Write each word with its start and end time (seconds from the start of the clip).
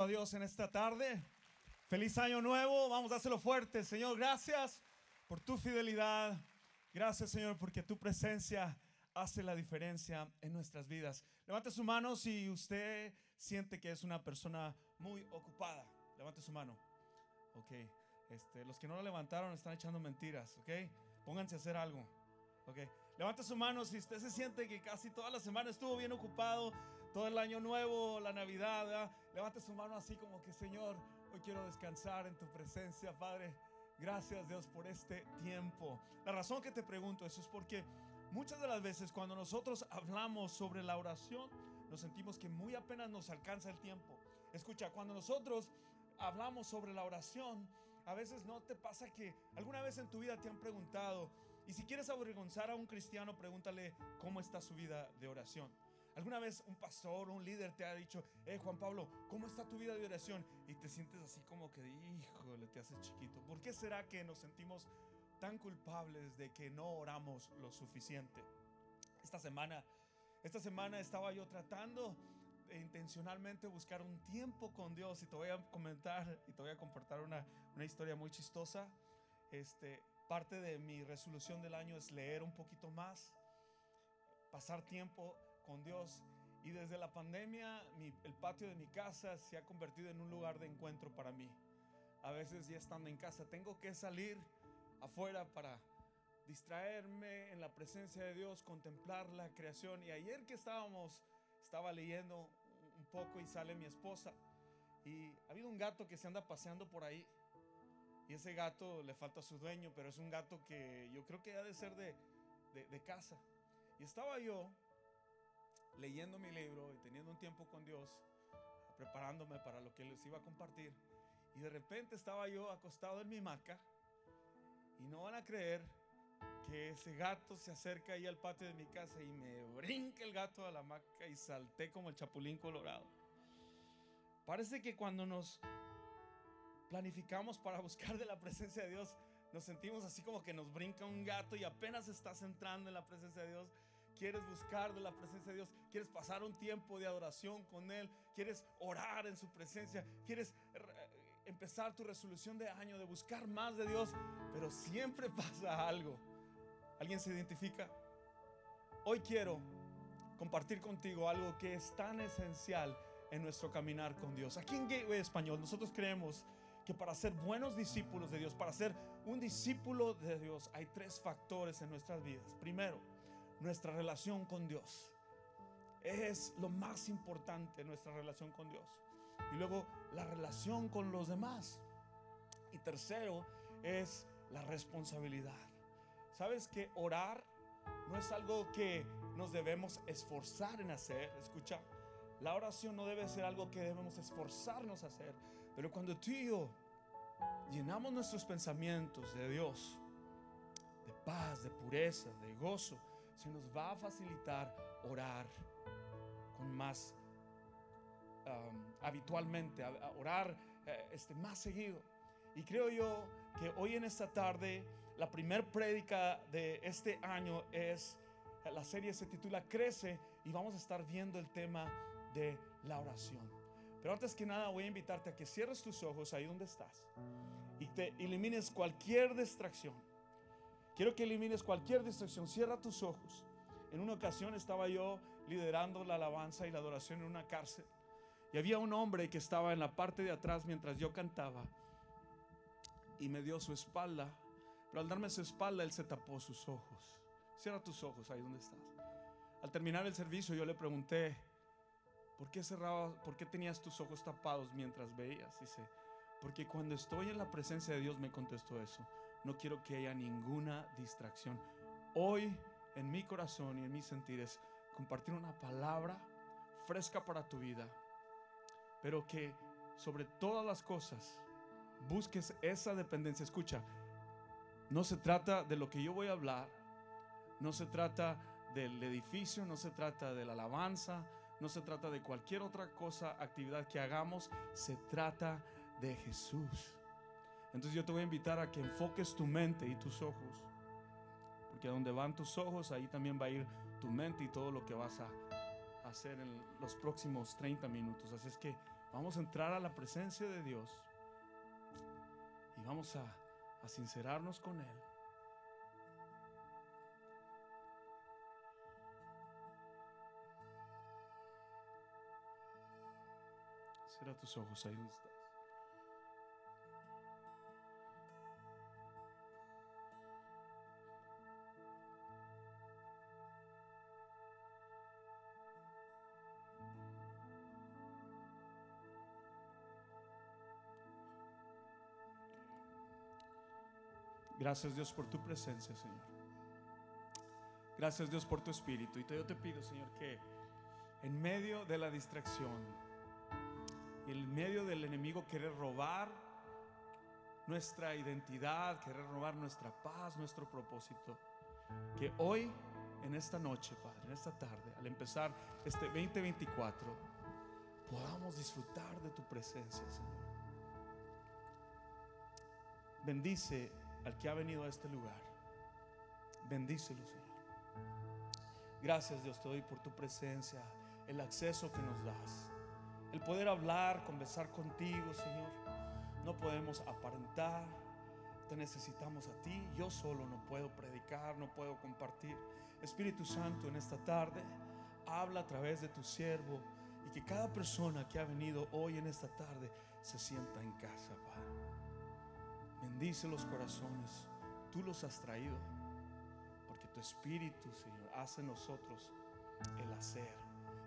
a 0.00 0.06
Dios 0.06 0.32
en 0.34 0.44
esta 0.44 0.70
tarde. 0.70 1.20
Feliz 1.88 2.16
año 2.18 2.40
nuevo. 2.40 2.88
Vamos 2.88 3.10
a 3.10 3.16
hacerlo 3.16 3.40
fuerte. 3.40 3.82
Señor, 3.82 4.16
gracias 4.16 4.80
por 5.26 5.40
tu 5.40 5.58
fidelidad. 5.58 6.40
Gracias, 6.94 7.30
Señor, 7.30 7.58
porque 7.58 7.82
tu 7.82 7.98
presencia 7.98 8.78
hace 9.12 9.42
la 9.42 9.56
diferencia 9.56 10.30
en 10.40 10.52
nuestras 10.52 10.86
vidas. 10.86 11.24
Levante 11.48 11.72
su 11.72 11.82
mano 11.82 12.14
si 12.14 12.48
usted 12.48 13.12
siente 13.36 13.80
que 13.80 13.90
es 13.90 14.04
una 14.04 14.22
persona 14.22 14.72
muy 15.00 15.26
ocupada. 15.32 15.84
Levante 16.16 16.42
su 16.42 16.52
mano. 16.52 16.78
Ok. 17.56 17.72
Este, 18.30 18.64
los 18.66 18.78
que 18.78 18.86
no 18.86 18.94
lo 18.94 19.02
levantaron 19.02 19.52
están 19.52 19.72
echando 19.72 19.98
mentiras. 19.98 20.56
Ok. 20.58 20.70
Pónganse 21.24 21.56
a 21.56 21.58
hacer 21.58 21.76
algo. 21.76 22.06
Ok. 22.68 22.78
Levante 23.18 23.42
su 23.42 23.56
mano 23.56 23.84
si 23.84 23.98
usted 23.98 24.20
se 24.20 24.30
siente 24.30 24.68
que 24.68 24.80
casi 24.80 25.10
toda 25.10 25.28
la 25.28 25.40
semana 25.40 25.70
estuvo 25.70 25.96
bien 25.96 26.12
ocupado, 26.12 26.72
todo 27.12 27.26
el 27.26 27.38
año 27.38 27.60
nuevo, 27.60 28.20
la 28.20 28.32
Navidad. 28.32 29.10
Levante 29.34 29.60
su 29.60 29.72
mano 29.72 29.96
así 29.96 30.16
como 30.16 30.42
que, 30.42 30.52
Señor, 30.52 30.96
hoy 31.32 31.40
quiero 31.40 31.64
descansar 31.64 32.26
en 32.26 32.36
tu 32.36 32.46
presencia, 32.46 33.16
Padre. 33.18 33.52
Gracias 33.98 34.46
Dios 34.48 34.68
por 34.68 34.86
este 34.86 35.26
tiempo. 35.42 35.98
La 36.24 36.32
razón 36.32 36.62
que 36.62 36.70
te 36.70 36.82
pregunto 36.82 37.26
eso 37.26 37.40
es 37.40 37.48
porque 37.48 37.84
muchas 38.30 38.60
de 38.60 38.68
las 38.68 38.82
veces 38.82 39.12
cuando 39.12 39.34
nosotros 39.34 39.84
hablamos 39.90 40.52
sobre 40.52 40.82
la 40.82 40.96
oración, 40.96 41.50
nos 41.90 42.00
sentimos 42.00 42.38
que 42.38 42.48
muy 42.48 42.74
apenas 42.74 43.10
nos 43.10 43.30
alcanza 43.30 43.70
el 43.70 43.78
tiempo. 43.78 44.18
Escucha, 44.52 44.90
cuando 44.90 45.14
nosotros 45.14 45.68
hablamos 46.18 46.66
sobre 46.66 46.92
la 46.92 47.04
oración, 47.04 47.66
a 48.06 48.14
veces 48.14 48.44
no 48.44 48.60
te 48.62 48.74
pasa 48.74 49.12
que 49.12 49.34
alguna 49.56 49.80
vez 49.82 49.98
en 49.98 50.08
tu 50.08 50.20
vida 50.20 50.36
te 50.36 50.48
han 50.48 50.58
preguntado, 50.58 51.30
y 51.66 51.72
si 51.74 51.82
quieres 51.84 52.08
avergonzar 52.08 52.70
a 52.70 52.74
un 52.74 52.86
cristiano, 52.86 53.36
pregúntale 53.36 53.92
cómo 54.22 54.40
está 54.40 54.60
su 54.62 54.74
vida 54.74 55.10
de 55.20 55.28
oración. 55.28 55.70
¿Alguna 56.18 56.40
vez 56.40 56.64
un 56.66 56.74
pastor 56.74 57.30
un 57.30 57.44
líder 57.44 57.70
te 57.76 57.84
ha 57.84 57.94
dicho, 57.94 58.24
eh, 58.44 58.58
Juan 58.58 58.76
Pablo, 58.76 59.08
¿cómo 59.30 59.46
está 59.46 59.64
tu 59.64 59.78
vida 59.78 59.94
de 59.94 60.04
oración? 60.04 60.44
Y 60.66 60.74
te 60.74 60.88
sientes 60.88 61.22
así 61.22 61.40
como 61.42 61.70
que, 61.70 61.80
híjole, 61.86 62.66
te 62.66 62.80
haces 62.80 63.00
chiquito. 63.00 63.40
¿Por 63.42 63.62
qué 63.62 63.72
será 63.72 64.04
que 64.08 64.24
nos 64.24 64.38
sentimos 64.38 64.88
tan 65.38 65.58
culpables 65.58 66.36
de 66.36 66.50
que 66.52 66.70
no 66.70 66.90
oramos 66.98 67.48
lo 67.60 67.70
suficiente? 67.70 68.42
Esta 69.22 69.38
semana, 69.38 69.84
esta 70.42 70.58
semana 70.58 70.98
estaba 70.98 71.30
yo 71.30 71.46
tratando 71.46 72.16
de 72.66 72.80
intencionalmente 72.80 73.68
buscar 73.68 74.02
un 74.02 74.18
tiempo 74.22 74.72
con 74.72 74.96
Dios 74.96 75.22
y 75.22 75.26
te 75.26 75.36
voy 75.36 75.50
a 75.50 75.70
comentar 75.70 76.36
y 76.48 76.52
te 76.52 76.62
voy 76.62 76.72
a 76.72 76.76
compartir 76.76 77.18
una, 77.18 77.46
una 77.76 77.84
historia 77.84 78.16
muy 78.16 78.30
chistosa. 78.30 78.88
Este, 79.52 80.02
Parte 80.28 80.60
de 80.60 80.78
mi 80.78 81.04
resolución 81.04 81.62
del 81.62 81.74
año 81.74 81.96
es 81.96 82.10
leer 82.10 82.42
un 82.42 82.52
poquito 82.52 82.90
más, 82.90 83.32
pasar 84.50 84.82
tiempo 84.82 85.38
con 85.68 85.84
Dios. 85.84 86.22
Y 86.64 86.70
desde 86.70 86.98
la 86.98 87.12
pandemia, 87.12 87.84
el 88.24 88.34
patio 88.34 88.66
de 88.66 88.74
mi 88.74 88.86
casa 88.86 89.38
se 89.38 89.58
ha 89.58 89.64
convertido 89.64 90.10
en 90.10 90.20
un 90.20 90.30
lugar 90.30 90.58
de 90.58 90.66
encuentro 90.66 91.10
para 91.10 91.30
mí. 91.30 91.48
A 92.24 92.32
veces 92.32 92.66
ya 92.66 92.76
estando 92.76 93.08
en 93.08 93.16
casa, 93.18 93.44
tengo 93.44 93.78
que 93.78 93.94
salir 93.94 94.36
afuera 95.00 95.44
para 95.44 95.78
distraerme 96.48 97.52
en 97.52 97.60
la 97.60 97.68
presencia 97.68 98.24
de 98.24 98.34
Dios, 98.34 98.64
contemplar 98.64 99.28
la 99.34 99.48
creación. 99.50 100.02
Y 100.02 100.10
ayer 100.10 100.44
que 100.46 100.54
estábamos, 100.54 101.22
estaba 101.62 101.92
leyendo 101.92 102.48
un 102.96 103.04
poco 103.12 103.38
y 103.38 103.46
sale 103.46 103.74
mi 103.74 103.84
esposa. 103.84 104.32
Y 105.04 105.30
ha 105.48 105.52
habido 105.52 105.68
un 105.68 105.76
gato 105.78 106.08
que 106.08 106.16
se 106.16 106.26
anda 106.26 106.40
paseando 106.46 106.88
por 106.88 107.04
ahí. 107.04 107.24
Y 108.28 108.34
ese 108.34 108.54
gato 108.54 109.02
le 109.02 109.14
falta 109.14 109.40
a 109.40 109.42
su 109.42 109.58
dueño, 109.58 109.92
pero 109.94 110.08
es 110.08 110.18
un 110.18 110.30
gato 110.30 110.60
que 110.66 111.10
yo 111.12 111.24
creo 111.24 111.42
que 111.42 111.56
ha 111.56 111.62
de 111.62 111.74
ser 111.74 111.94
de, 111.94 112.14
de, 112.74 113.00
casa. 113.04 113.36
Y 113.98 114.04
estaba 114.04 114.38
yo 114.38 114.70
leyendo 115.98 116.38
mi 116.38 116.50
libro 116.50 116.92
y 116.92 116.98
teniendo 116.98 117.30
un 117.30 117.38
tiempo 117.38 117.66
con 117.66 117.84
Dios, 117.84 118.08
preparándome 118.96 119.58
para 119.58 119.80
lo 119.80 119.94
que 119.94 120.04
les 120.04 120.24
iba 120.26 120.38
a 120.38 120.42
compartir. 120.42 120.92
Y 121.56 121.60
de 121.60 121.70
repente 121.70 122.14
estaba 122.14 122.48
yo 122.48 122.70
acostado 122.70 123.20
en 123.20 123.28
mi 123.28 123.38
hamaca 123.38 123.78
y 124.98 125.04
no 125.04 125.22
van 125.22 125.34
a 125.34 125.44
creer 125.44 125.82
que 126.68 126.90
ese 126.90 127.16
gato 127.16 127.56
se 127.56 127.72
acerca 127.72 128.12
ahí 128.12 128.26
al 128.26 128.36
patio 128.36 128.66
de 128.66 128.74
mi 128.74 128.86
casa 128.86 129.22
y 129.22 129.28
me 129.28 129.66
brinca 129.74 130.22
el 130.22 130.32
gato 130.32 130.66
a 130.66 130.70
la 130.70 130.80
hamaca 130.80 131.26
y 131.26 131.36
salté 131.36 131.90
como 131.90 132.10
el 132.10 132.14
chapulín 132.14 132.58
colorado. 132.58 133.06
Parece 134.46 134.80
que 134.80 134.96
cuando 134.96 135.26
nos 135.26 135.60
planificamos 136.88 137.58
para 137.58 137.80
buscar 137.80 138.16
de 138.18 138.24
la 138.24 138.38
presencia 138.38 138.84
de 138.84 138.90
Dios, 138.90 139.14
nos 139.52 139.64
sentimos 139.64 140.04
así 140.04 140.22
como 140.22 140.42
que 140.42 140.52
nos 140.52 140.72
brinca 140.72 141.04
un 141.06 141.24
gato 141.24 141.56
y 141.56 141.64
apenas 141.64 142.08
estás 142.08 142.42
entrando 142.42 142.88
en 142.88 142.94
la 142.94 143.06
presencia 143.06 143.42
de 143.42 143.48
Dios. 143.48 143.72
Quieres 144.18 144.46
buscar 144.48 144.92
de 144.94 145.00
la 145.00 145.12
presencia 145.12 145.52
de 145.52 145.58
Dios, 145.58 145.68
quieres 145.92 146.08
pasar 146.08 146.42
un 146.42 146.52
tiempo 146.58 146.98
de 146.98 147.06
adoración 147.06 147.64
con 147.66 147.90
Él, 147.92 148.10
quieres 148.34 148.64
orar 148.80 149.26
en 149.26 149.36
su 149.36 149.48
presencia, 149.48 150.04
quieres 150.26 150.54
empezar 151.46 151.94
tu 151.94 152.04
resolución 152.04 152.58
de 152.58 152.68
año 152.68 152.98
de 152.98 153.04
buscar 153.04 153.46
más 153.46 153.76
de 153.76 153.86
Dios, 153.86 154.10
pero 154.52 154.70
siempre 154.70 155.30
pasa 155.36 155.88
algo. 155.88 156.16
¿Alguien 157.00 157.20
se 157.20 157.30
identifica? 157.30 157.88
Hoy 159.04 159.20
quiero 159.20 159.60
compartir 160.36 160.80
contigo 160.80 161.28
algo 161.28 161.56
que 161.56 161.74
es 161.74 161.94
tan 161.96 162.20
esencial 162.20 162.96
en 163.30 163.42
nuestro 163.42 163.70
caminar 163.70 164.16
con 164.16 164.34
Dios. 164.34 164.56
Aquí 164.56 164.76
en 164.76 164.88
Gateway 164.88 165.20
Español 165.20 165.60
nosotros 165.60 165.90
creemos 165.94 166.44
que 166.84 166.94
para 166.94 167.14
ser 167.14 167.32
buenos 167.32 167.76
discípulos 167.76 168.30
de 168.30 168.38
Dios, 168.38 168.54
para 168.54 168.72
ser 168.72 168.94
un 169.26 169.38
discípulo 169.38 170.14
de 170.14 170.38
Dios, 170.38 170.70
hay 170.72 170.86
tres 170.86 171.20
factores 171.20 171.80
en 171.82 171.90
nuestras 171.90 172.24
vidas. 172.24 172.54
Primero, 172.60 172.98
nuestra 173.60 173.92
relación 173.92 174.44
con 174.44 174.66
Dios. 174.66 175.10
Es 176.02 176.54
lo 176.58 176.68
más 176.68 177.08
importante, 177.08 177.84
nuestra 177.84 178.12
relación 178.12 178.50
con 178.52 178.70
Dios. 178.70 178.86
Y 179.52 179.56
luego, 179.56 179.86
la 180.14 180.24
relación 180.24 180.88
con 180.88 181.10
los 181.12 181.28
demás. 181.28 181.80
Y 182.72 182.78
tercero, 182.78 183.44
es 183.82 184.26
la 184.50 184.62
responsabilidad. 184.62 185.58
¿Sabes 186.36 186.68
que 186.68 186.90
orar 186.94 187.42
no 188.08 188.16
es 188.16 188.30
algo 188.32 188.70
que 188.72 189.04
nos 189.36 189.52
debemos 189.52 190.00
esforzar 190.06 190.80
en 190.80 190.90
hacer? 190.90 191.30
Escucha, 191.40 191.80
la 192.40 192.54
oración 192.54 192.96
no 192.96 193.04
debe 193.04 193.26
ser 193.28 193.44
algo 193.44 193.70
que 193.70 193.80
debemos 193.80 194.16
esforzarnos 194.18 195.02
a 195.04 195.08
hacer. 195.08 195.34
Pero 195.74 195.90
cuando 195.90 196.16
tú 196.16 196.30
y 196.30 196.46
yo 196.46 196.68
llenamos 197.70 198.12
nuestros 198.12 198.44
pensamientos 198.44 199.34
de 199.34 199.48
Dios, 199.48 199.98
de 201.06 201.12
paz, 201.24 201.62
de 201.64 201.70
pureza, 201.70 202.28
de 202.40 202.54
gozo, 202.54 202.98
se 203.38 203.48
nos 203.48 203.64
va 203.76 203.92
a 203.92 203.96
facilitar 203.96 204.74
orar 205.08 205.46
con 206.56 206.76
más 206.76 207.14
habitualmente, 209.02 209.84
orar 210.18 210.54
eh, 210.86 211.04
este, 211.12 211.34
más 211.34 211.58
seguido. 211.58 212.00
Y 212.54 212.62
creo 212.62 212.88
yo 212.88 213.24
que 213.60 213.70
hoy 213.76 213.94
en 213.94 214.04
esta 214.04 214.26
tarde, 214.26 214.84
la 215.16 215.30
primer 215.30 215.64
prédica 215.64 216.40
de 216.50 216.80
este 216.82 217.18
año 217.22 217.64
es, 217.72 218.16
la 218.72 218.84
serie 218.84 219.12
se 219.14 219.26
titula 219.26 219.62
Crece 219.68 220.18
y 220.44 220.50
vamos 220.50 220.74
a 220.74 220.76
estar 220.76 221.04
viendo 221.06 221.38
el 221.38 221.48
tema 221.50 221.86
de 222.34 222.58
la 222.84 222.98
oración. 222.98 223.48
Pero 224.02 224.14
antes 224.14 224.34
que 224.34 224.46
nada 224.46 224.68
voy 224.68 224.84
a 224.84 224.86
invitarte 224.86 225.30
a 225.30 225.36
que 225.36 225.46
cierres 225.46 225.82
tus 225.82 226.02
ojos 226.02 226.32
ahí 226.34 226.44
donde 226.44 226.64
estás 226.64 227.04
y 227.78 227.86
te 227.88 228.08
elimines 228.18 228.70
cualquier 228.70 229.34
distracción. 229.34 229.94
Quiero 230.98 231.14
que 231.14 231.22
elimines 231.22 231.62
cualquier 231.62 232.02
distracción. 232.02 232.46
Cierra 232.46 232.76
tus 232.76 233.02
ojos. 233.02 233.46
En 233.92 234.00
una 234.00 234.12
ocasión 234.12 234.54
estaba 234.54 234.86
yo 234.88 235.18
liderando 235.48 236.04
la 236.04 236.16
alabanza 236.16 236.66
y 236.66 236.70
la 236.70 236.80
adoración 236.80 237.20
en 237.20 237.26
una 237.26 237.46
cárcel. 237.46 237.86
Y 238.52 238.58
había 238.58 238.78
un 238.78 238.92
hombre 238.92 239.30
que 239.30 239.38
estaba 239.38 239.72
en 239.72 239.78
la 239.78 239.96
parte 239.96 240.22
de 240.22 240.32
atrás 240.32 240.66
mientras 240.66 240.98
yo 240.98 241.10
cantaba. 241.12 241.64
Y 243.18 243.30
me 243.30 243.40
dio 243.40 243.58
su 243.60 243.72
espalda. 243.72 244.36
Pero 244.90 245.00
al 245.00 245.08
darme 245.08 245.30
su 245.30 245.40
espalda, 245.40 245.84
él 245.84 245.92
se 245.92 246.04
tapó 246.04 246.38
sus 246.38 246.68
ojos. 246.68 247.16
Cierra 247.58 247.80
tus 247.80 248.02
ojos 248.04 248.30
ahí 248.30 248.42
donde 248.42 248.58
estás. 248.58 248.78
Al 249.62 249.70
terminar 249.70 250.04
el 250.04 250.14
servicio, 250.14 250.54
yo 250.54 250.66
le 250.66 250.74
pregunté, 250.74 251.36
¿Por 252.38 252.48
qué 252.52 252.62
cerrabas, 252.62 253.16
por 253.24 253.36
qué 253.36 253.44
tenías 253.44 253.82
tus 253.82 254.00
ojos 254.00 254.22
tapados 254.22 254.72
mientras 254.72 255.14
veías? 255.16 255.60
Dice, 255.60 255.82
porque 256.40 256.66
cuando 256.66 256.94
estoy 256.94 257.30
en 257.30 257.38
la 257.38 257.50
presencia 257.50 257.94
de 257.94 258.00
Dios 258.00 258.16
me 258.20 258.30
contestó 258.30 258.80
eso. 258.80 259.04
No 259.44 259.56
quiero 259.56 259.82
que 259.82 259.96
haya 259.96 260.14
ninguna 260.14 260.86
distracción. 260.98 261.58
Hoy 262.14 262.54
en 262.96 263.10
mi 263.10 263.22
corazón 263.22 263.78
y 263.78 263.84
en 263.84 263.94
mis 263.94 264.04
sentires 264.04 264.60
compartir 264.96 265.34
una 265.34 265.52
palabra 265.60 266.18
fresca 266.86 267.24
para 267.24 267.46
tu 267.46 267.58
vida, 267.58 267.86
pero 269.02 269.26
que 269.26 269.52
sobre 269.96 270.24
todas 270.24 270.64
las 270.64 270.82
cosas 270.82 271.38
busques 272.08 272.54
esa 272.62 272.94
dependencia. 272.94 273.44
Escucha, 273.44 273.80
no 274.90 275.04
se 275.04 275.16
trata 275.16 275.62
de 275.62 275.76
lo 275.76 275.88
que 275.88 276.02
yo 276.02 276.12
voy 276.12 276.28
a 276.28 276.32
hablar, 276.32 276.68
no 277.60 277.72
se 277.72 277.86
trata 277.86 278.36
del 278.74 279.02
edificio, 279.02 279.64
no 279.64 279.76
se 279.76 279.90
trata 279.90 280.34
de 280.34 280.44
la 280.44 280.52
alabanza, 280.54 281.22
no 281.60 281.68
se 281.68 281.80
trata 281.80 282.10
de 282.10 282.22
cualquier 282.22 282.62
otra 282.62 282.90
cosa, 282.92 283.36
actividad 283.40 283.86
que 283.86 284.00
hagamos, 284.00 284.50
se 284.72 284.96
trata 285.10 285.62
de 286.00 286.14
Jesús. 286.16 286.97
Entonces 287.74 287.92
yo 287.92 288.04
te 288.04 288.12
voy 288.12 288.22
a 288.22 288.24
invitar 288.24 288.58
a 288.58 288.70
que 288.70 288.80
enfoques 288.80 289.34
tu 289.34 289.46
mente 289.46 289.86
y 289.86 289.94
tus 289.96 290.22
ojos, 290.22 290.62
porque 291.70 291.88
a 291.88 291.90
donde 291.90 292.10
van 292.10 292.34
tus 292.34 292.56
ojos, 292.58 292.90
ahí 292.92 293.06
también 293.06 293.38
va 293.40 293.46
a 293.46 293.50
ir 293.50 293.66
tu 294.00 294.08
mente 294.08 294.44
y 294.44 294.48
todo 294.48 294.70
lo 294.70 294.84
que 294.84 294.94
vas 294.94 295.20
a 295.20 296.08
hacer 296.08 296.38
en 296.40 296.48
los 296.80 296.94
próximos 296.96 297.54
30 297.56 297.86
minutos. 297.88 298.32
Así 298.32 298.48
es 298.48 298.58
que 298.58 298.74
Vamos 299.12 299.36
a 299.36 299.40
entrar 299.40 299.72
a 299.72 299.80
la 299.80 299.94
presencia 299.94 300.46
de 300.46 300.62
Dios 300.62 300.90
y 302.76 302.86
vamos 302.86 303.16
a, 303.16 303.22
a 303.82 303.88
sincerarnos 303.88 304.60
con 304.60 304.78
Él. 304.78 304.86
Cierra 314.08 314.34
tus 314.34 314.56
ojos 314.58 314.86
ahí 314.86 314.94
donde 314.94 315.12
estás. 315.12 315.37
Gracias 334.68 334.94
Dios 334.94 335.14
por 335.14 335.24
tu 335.24 335.38
presencia, 335.38 335.96
Señor. 335.96 336.20
Gracias 337.96 338.28
Dios 338.28 338.44
por 338.44 338.60
tu 338.60 338.70
espíritu. 338.70 339.18
Y 339.18 339.24
yo 339.24 339.46
te 339.46 339.54
pido, 339.54 339.82
Señor, 339.82 340.10
que 340.18 340.38
en 341.22 341.40
medio 341.40 341.86
de 341.86 341.96
la 341.96 342.10
distracción, 342.10 342.76
en 344.26 344.54
medio 344.54 344.84
del 344.84 345.04
enemigo 345.04 345.46
querer 345.46 345.74
robar 345.74 346.28
nuestra 347.66 348.14
identidad, 348.14 349.00
querer 349.00 349.26
robar 349.28 349.54
nuestra 349.54 349.90
paz, 350.02 350.36
nuestro 350.36 350.68
propósito, 350.68 351.34
que 352.18 352.30
hoy, 352.36 352.70
en 353.24 353.34
esta 353.36 353.58
noche, 353.58 353.96
Padre, 354.02 354.20
en 354.26 354.32
esta 354.32 354.50
tarde, 354.50 354.92
al 354.98 355.06
empezar 355.06 355.50
este 355.86 356.04
2024, 356.08 357.08
podamos 358.10 358.58
disfrutar 358.58 359.18
de 359.22 359.30
tu 359.30 359.42
presencia, 359.44 360.04
Señor. 360.10 360.36
Bendice 363.24 364.07
al 364.28 364.36
que 364.36 364.48
ha 364.48 364.54
venido 364.54 364.84
a 364.84 364.88
este 364.88 365.08
lugar. 365.08 365.40
Bendícelo, 366.68 367.24
Señor. 367.24 367.48
Gracias, 369.02 369.42
Dios, 369.42 369.60
te 369.62 369.68
doy 369.68 369.80
por 369.80 369.98
tu 370.00 370.10
presencia, 370.10 370.82
el 371.26 371.40
acceso 371.40 371.90
que 371.90 372.02
nos 372.02 372.24
das, 372.24 372.72
el 373.32 373.40
poder 373.40 373.68
hablar, 373.68 374.24
conversar 374.24 374.70
contigo, 374.70 375.32
Señor. 375.32 375.70
No 376.44 376.54
podemos 376.58 377.00
aparentar, 377.00 377.84
te 378.68 378.76
necesitamos 378.76 379.48
a 379.48 379.62
ti. 379.62 379.82
Yo 379.96 380.10
solo 380.10 380.46
no 380.46 380.62
puedo 380.66 380.90
predicar, 380.90 381.56
no 381.56 381.72
puedo 381.74 381.96
compartir. 382.00 382.56
Espíritu 383.02 383.44
Santo, 383.44 383.88
en 383.88 383.96
esta 383.96 384.16
tarde, 384.24 384.62
habla 385.26 385.60
a 385.60 385.66
través 385.66 386.02
de 386.02 386.08
tu 386.08 386.22
siervo 386.22 386.80
y 387.26 387.30
que 387.30 387.44
cada 387.44 387.68
persona 387.68 388.28
que 388.28 388.38
ha 388.38 388.44
venido 388.44 388.88
hoy 388.92 389.16
en 389.16 389.26
esta 389.26 389.48
tarde 389.48 389.90
se 390.20 390.38
sienta 390.38 390.82
en 390.82 390.92
casa, 390.92 391.34
Padre. 391.34 391.87
Bendice 393.02 393.48
los 393.48 393.64
corazones. 393.66 394.46
Tú 394.92 395.02
los 395.02 395.22
has 395.24 395.40
traído. 395.40 395.76
Porque 396.86 397.06
tu 397.08 397.20
Espíritu, 397.20 397.90
Señor, 397.92 398.30
hace 398.36 398.60
en 398.60 398.68
nosotros 398.68 399.30
el 399.98 400.12
hacer. 400.12 400.54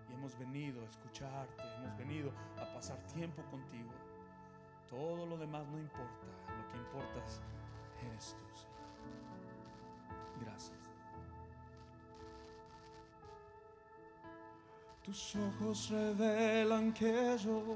Y 0.10 0.14
hemos 0.14 0.38
venido 0.38 0.82
a 0.82 0.86
escucharte. 0.86 1.64
Hemos 1.78 1.98
venido 1.98 2.32
a 2.58 2.74
pasar 2.74 2.98
tiempo 3.08 3.44
contigo. 3.50 3.92
Todo 4.90 5.26
lo 5.26 5.38
demás 5.38 5.68
no 5.68 5.80
importa. 5.80 6.26
Lo 6.58 6.72
que 6.72 6.78
importa 6.78 7.20
eres 8.06 8.36
tú, 8.38 8.58
Señor. 8.58 8.72
Gracias. 10.42 10.82
Tus 15.04 15.36
ojos 15.36 15.90
revelan 15.90 16.94
que 16.94 17.38
yo 17.40 17.76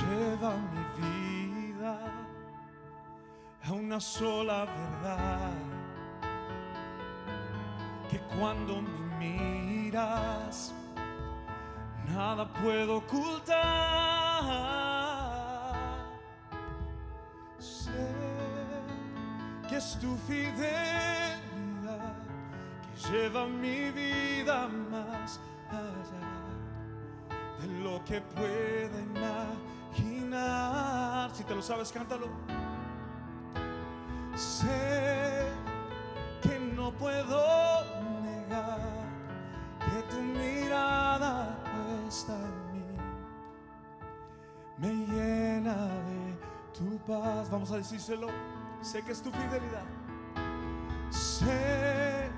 Lleva 0.00 0.56
mi 0.72 0.84
vida 1.00 1.94
a 3.62 3.72
una 3.72 4.00
sola 4.00 4.64
verdad, 4.64 5.52
que 8.10 8.18
cuando 8.36 8.82
me 8.82 8.88
miras, 9.20 10.74
nada 12.12 12.52
puedo 12.54 12.96
ocultar. 12.96 13.54
Sé 17.58 17.92
que 19.68 19.76
es 19.76 19.96
tu 20.00 20.16
fidelidad 20.26 21.38
que 22.82 22.96
lleva 23.12 23.46
mi 23.46 23.92
vida 23.92 24.68
más 24.90 25.40
allá 25.70 26.34
de 27.60 27.66
lo 27.84 28.04
que 28.04 28.20
pueda 28.20 29.00
imaginar. 29.00 29.73
Si 31.34 31.42
te 31.42 31.54
lo 31.54 31.62
sabes, 31.62 31.90
cántalo. 31.92 32.28
Sé 34.36 35.48
que 36.42 36.58
no 36.58 36.92
puedo 36.92 37.82
negar 38.22 38.80
que 39.80 40.02
tu 40.14 40.20
mirada 40.20 41.58
puesta 41.64 42.34
en 42.34 42.72
mí 42.72 42.96
me 44.78 44.92
llena 45.06 45.86
de 45.86 46.38
tu 46.72 46.98
paz. 47.06 47.50
Vamos 47.50 47.70
a 47.72 47.76
decírselo. 47.76 48.28
Sé 48.80 49.02
que 49.02 49.12
es 49.12 49.22
tu 49.22 49.30
fidelidad. 49.30 49.84
Sé 51.10 52.30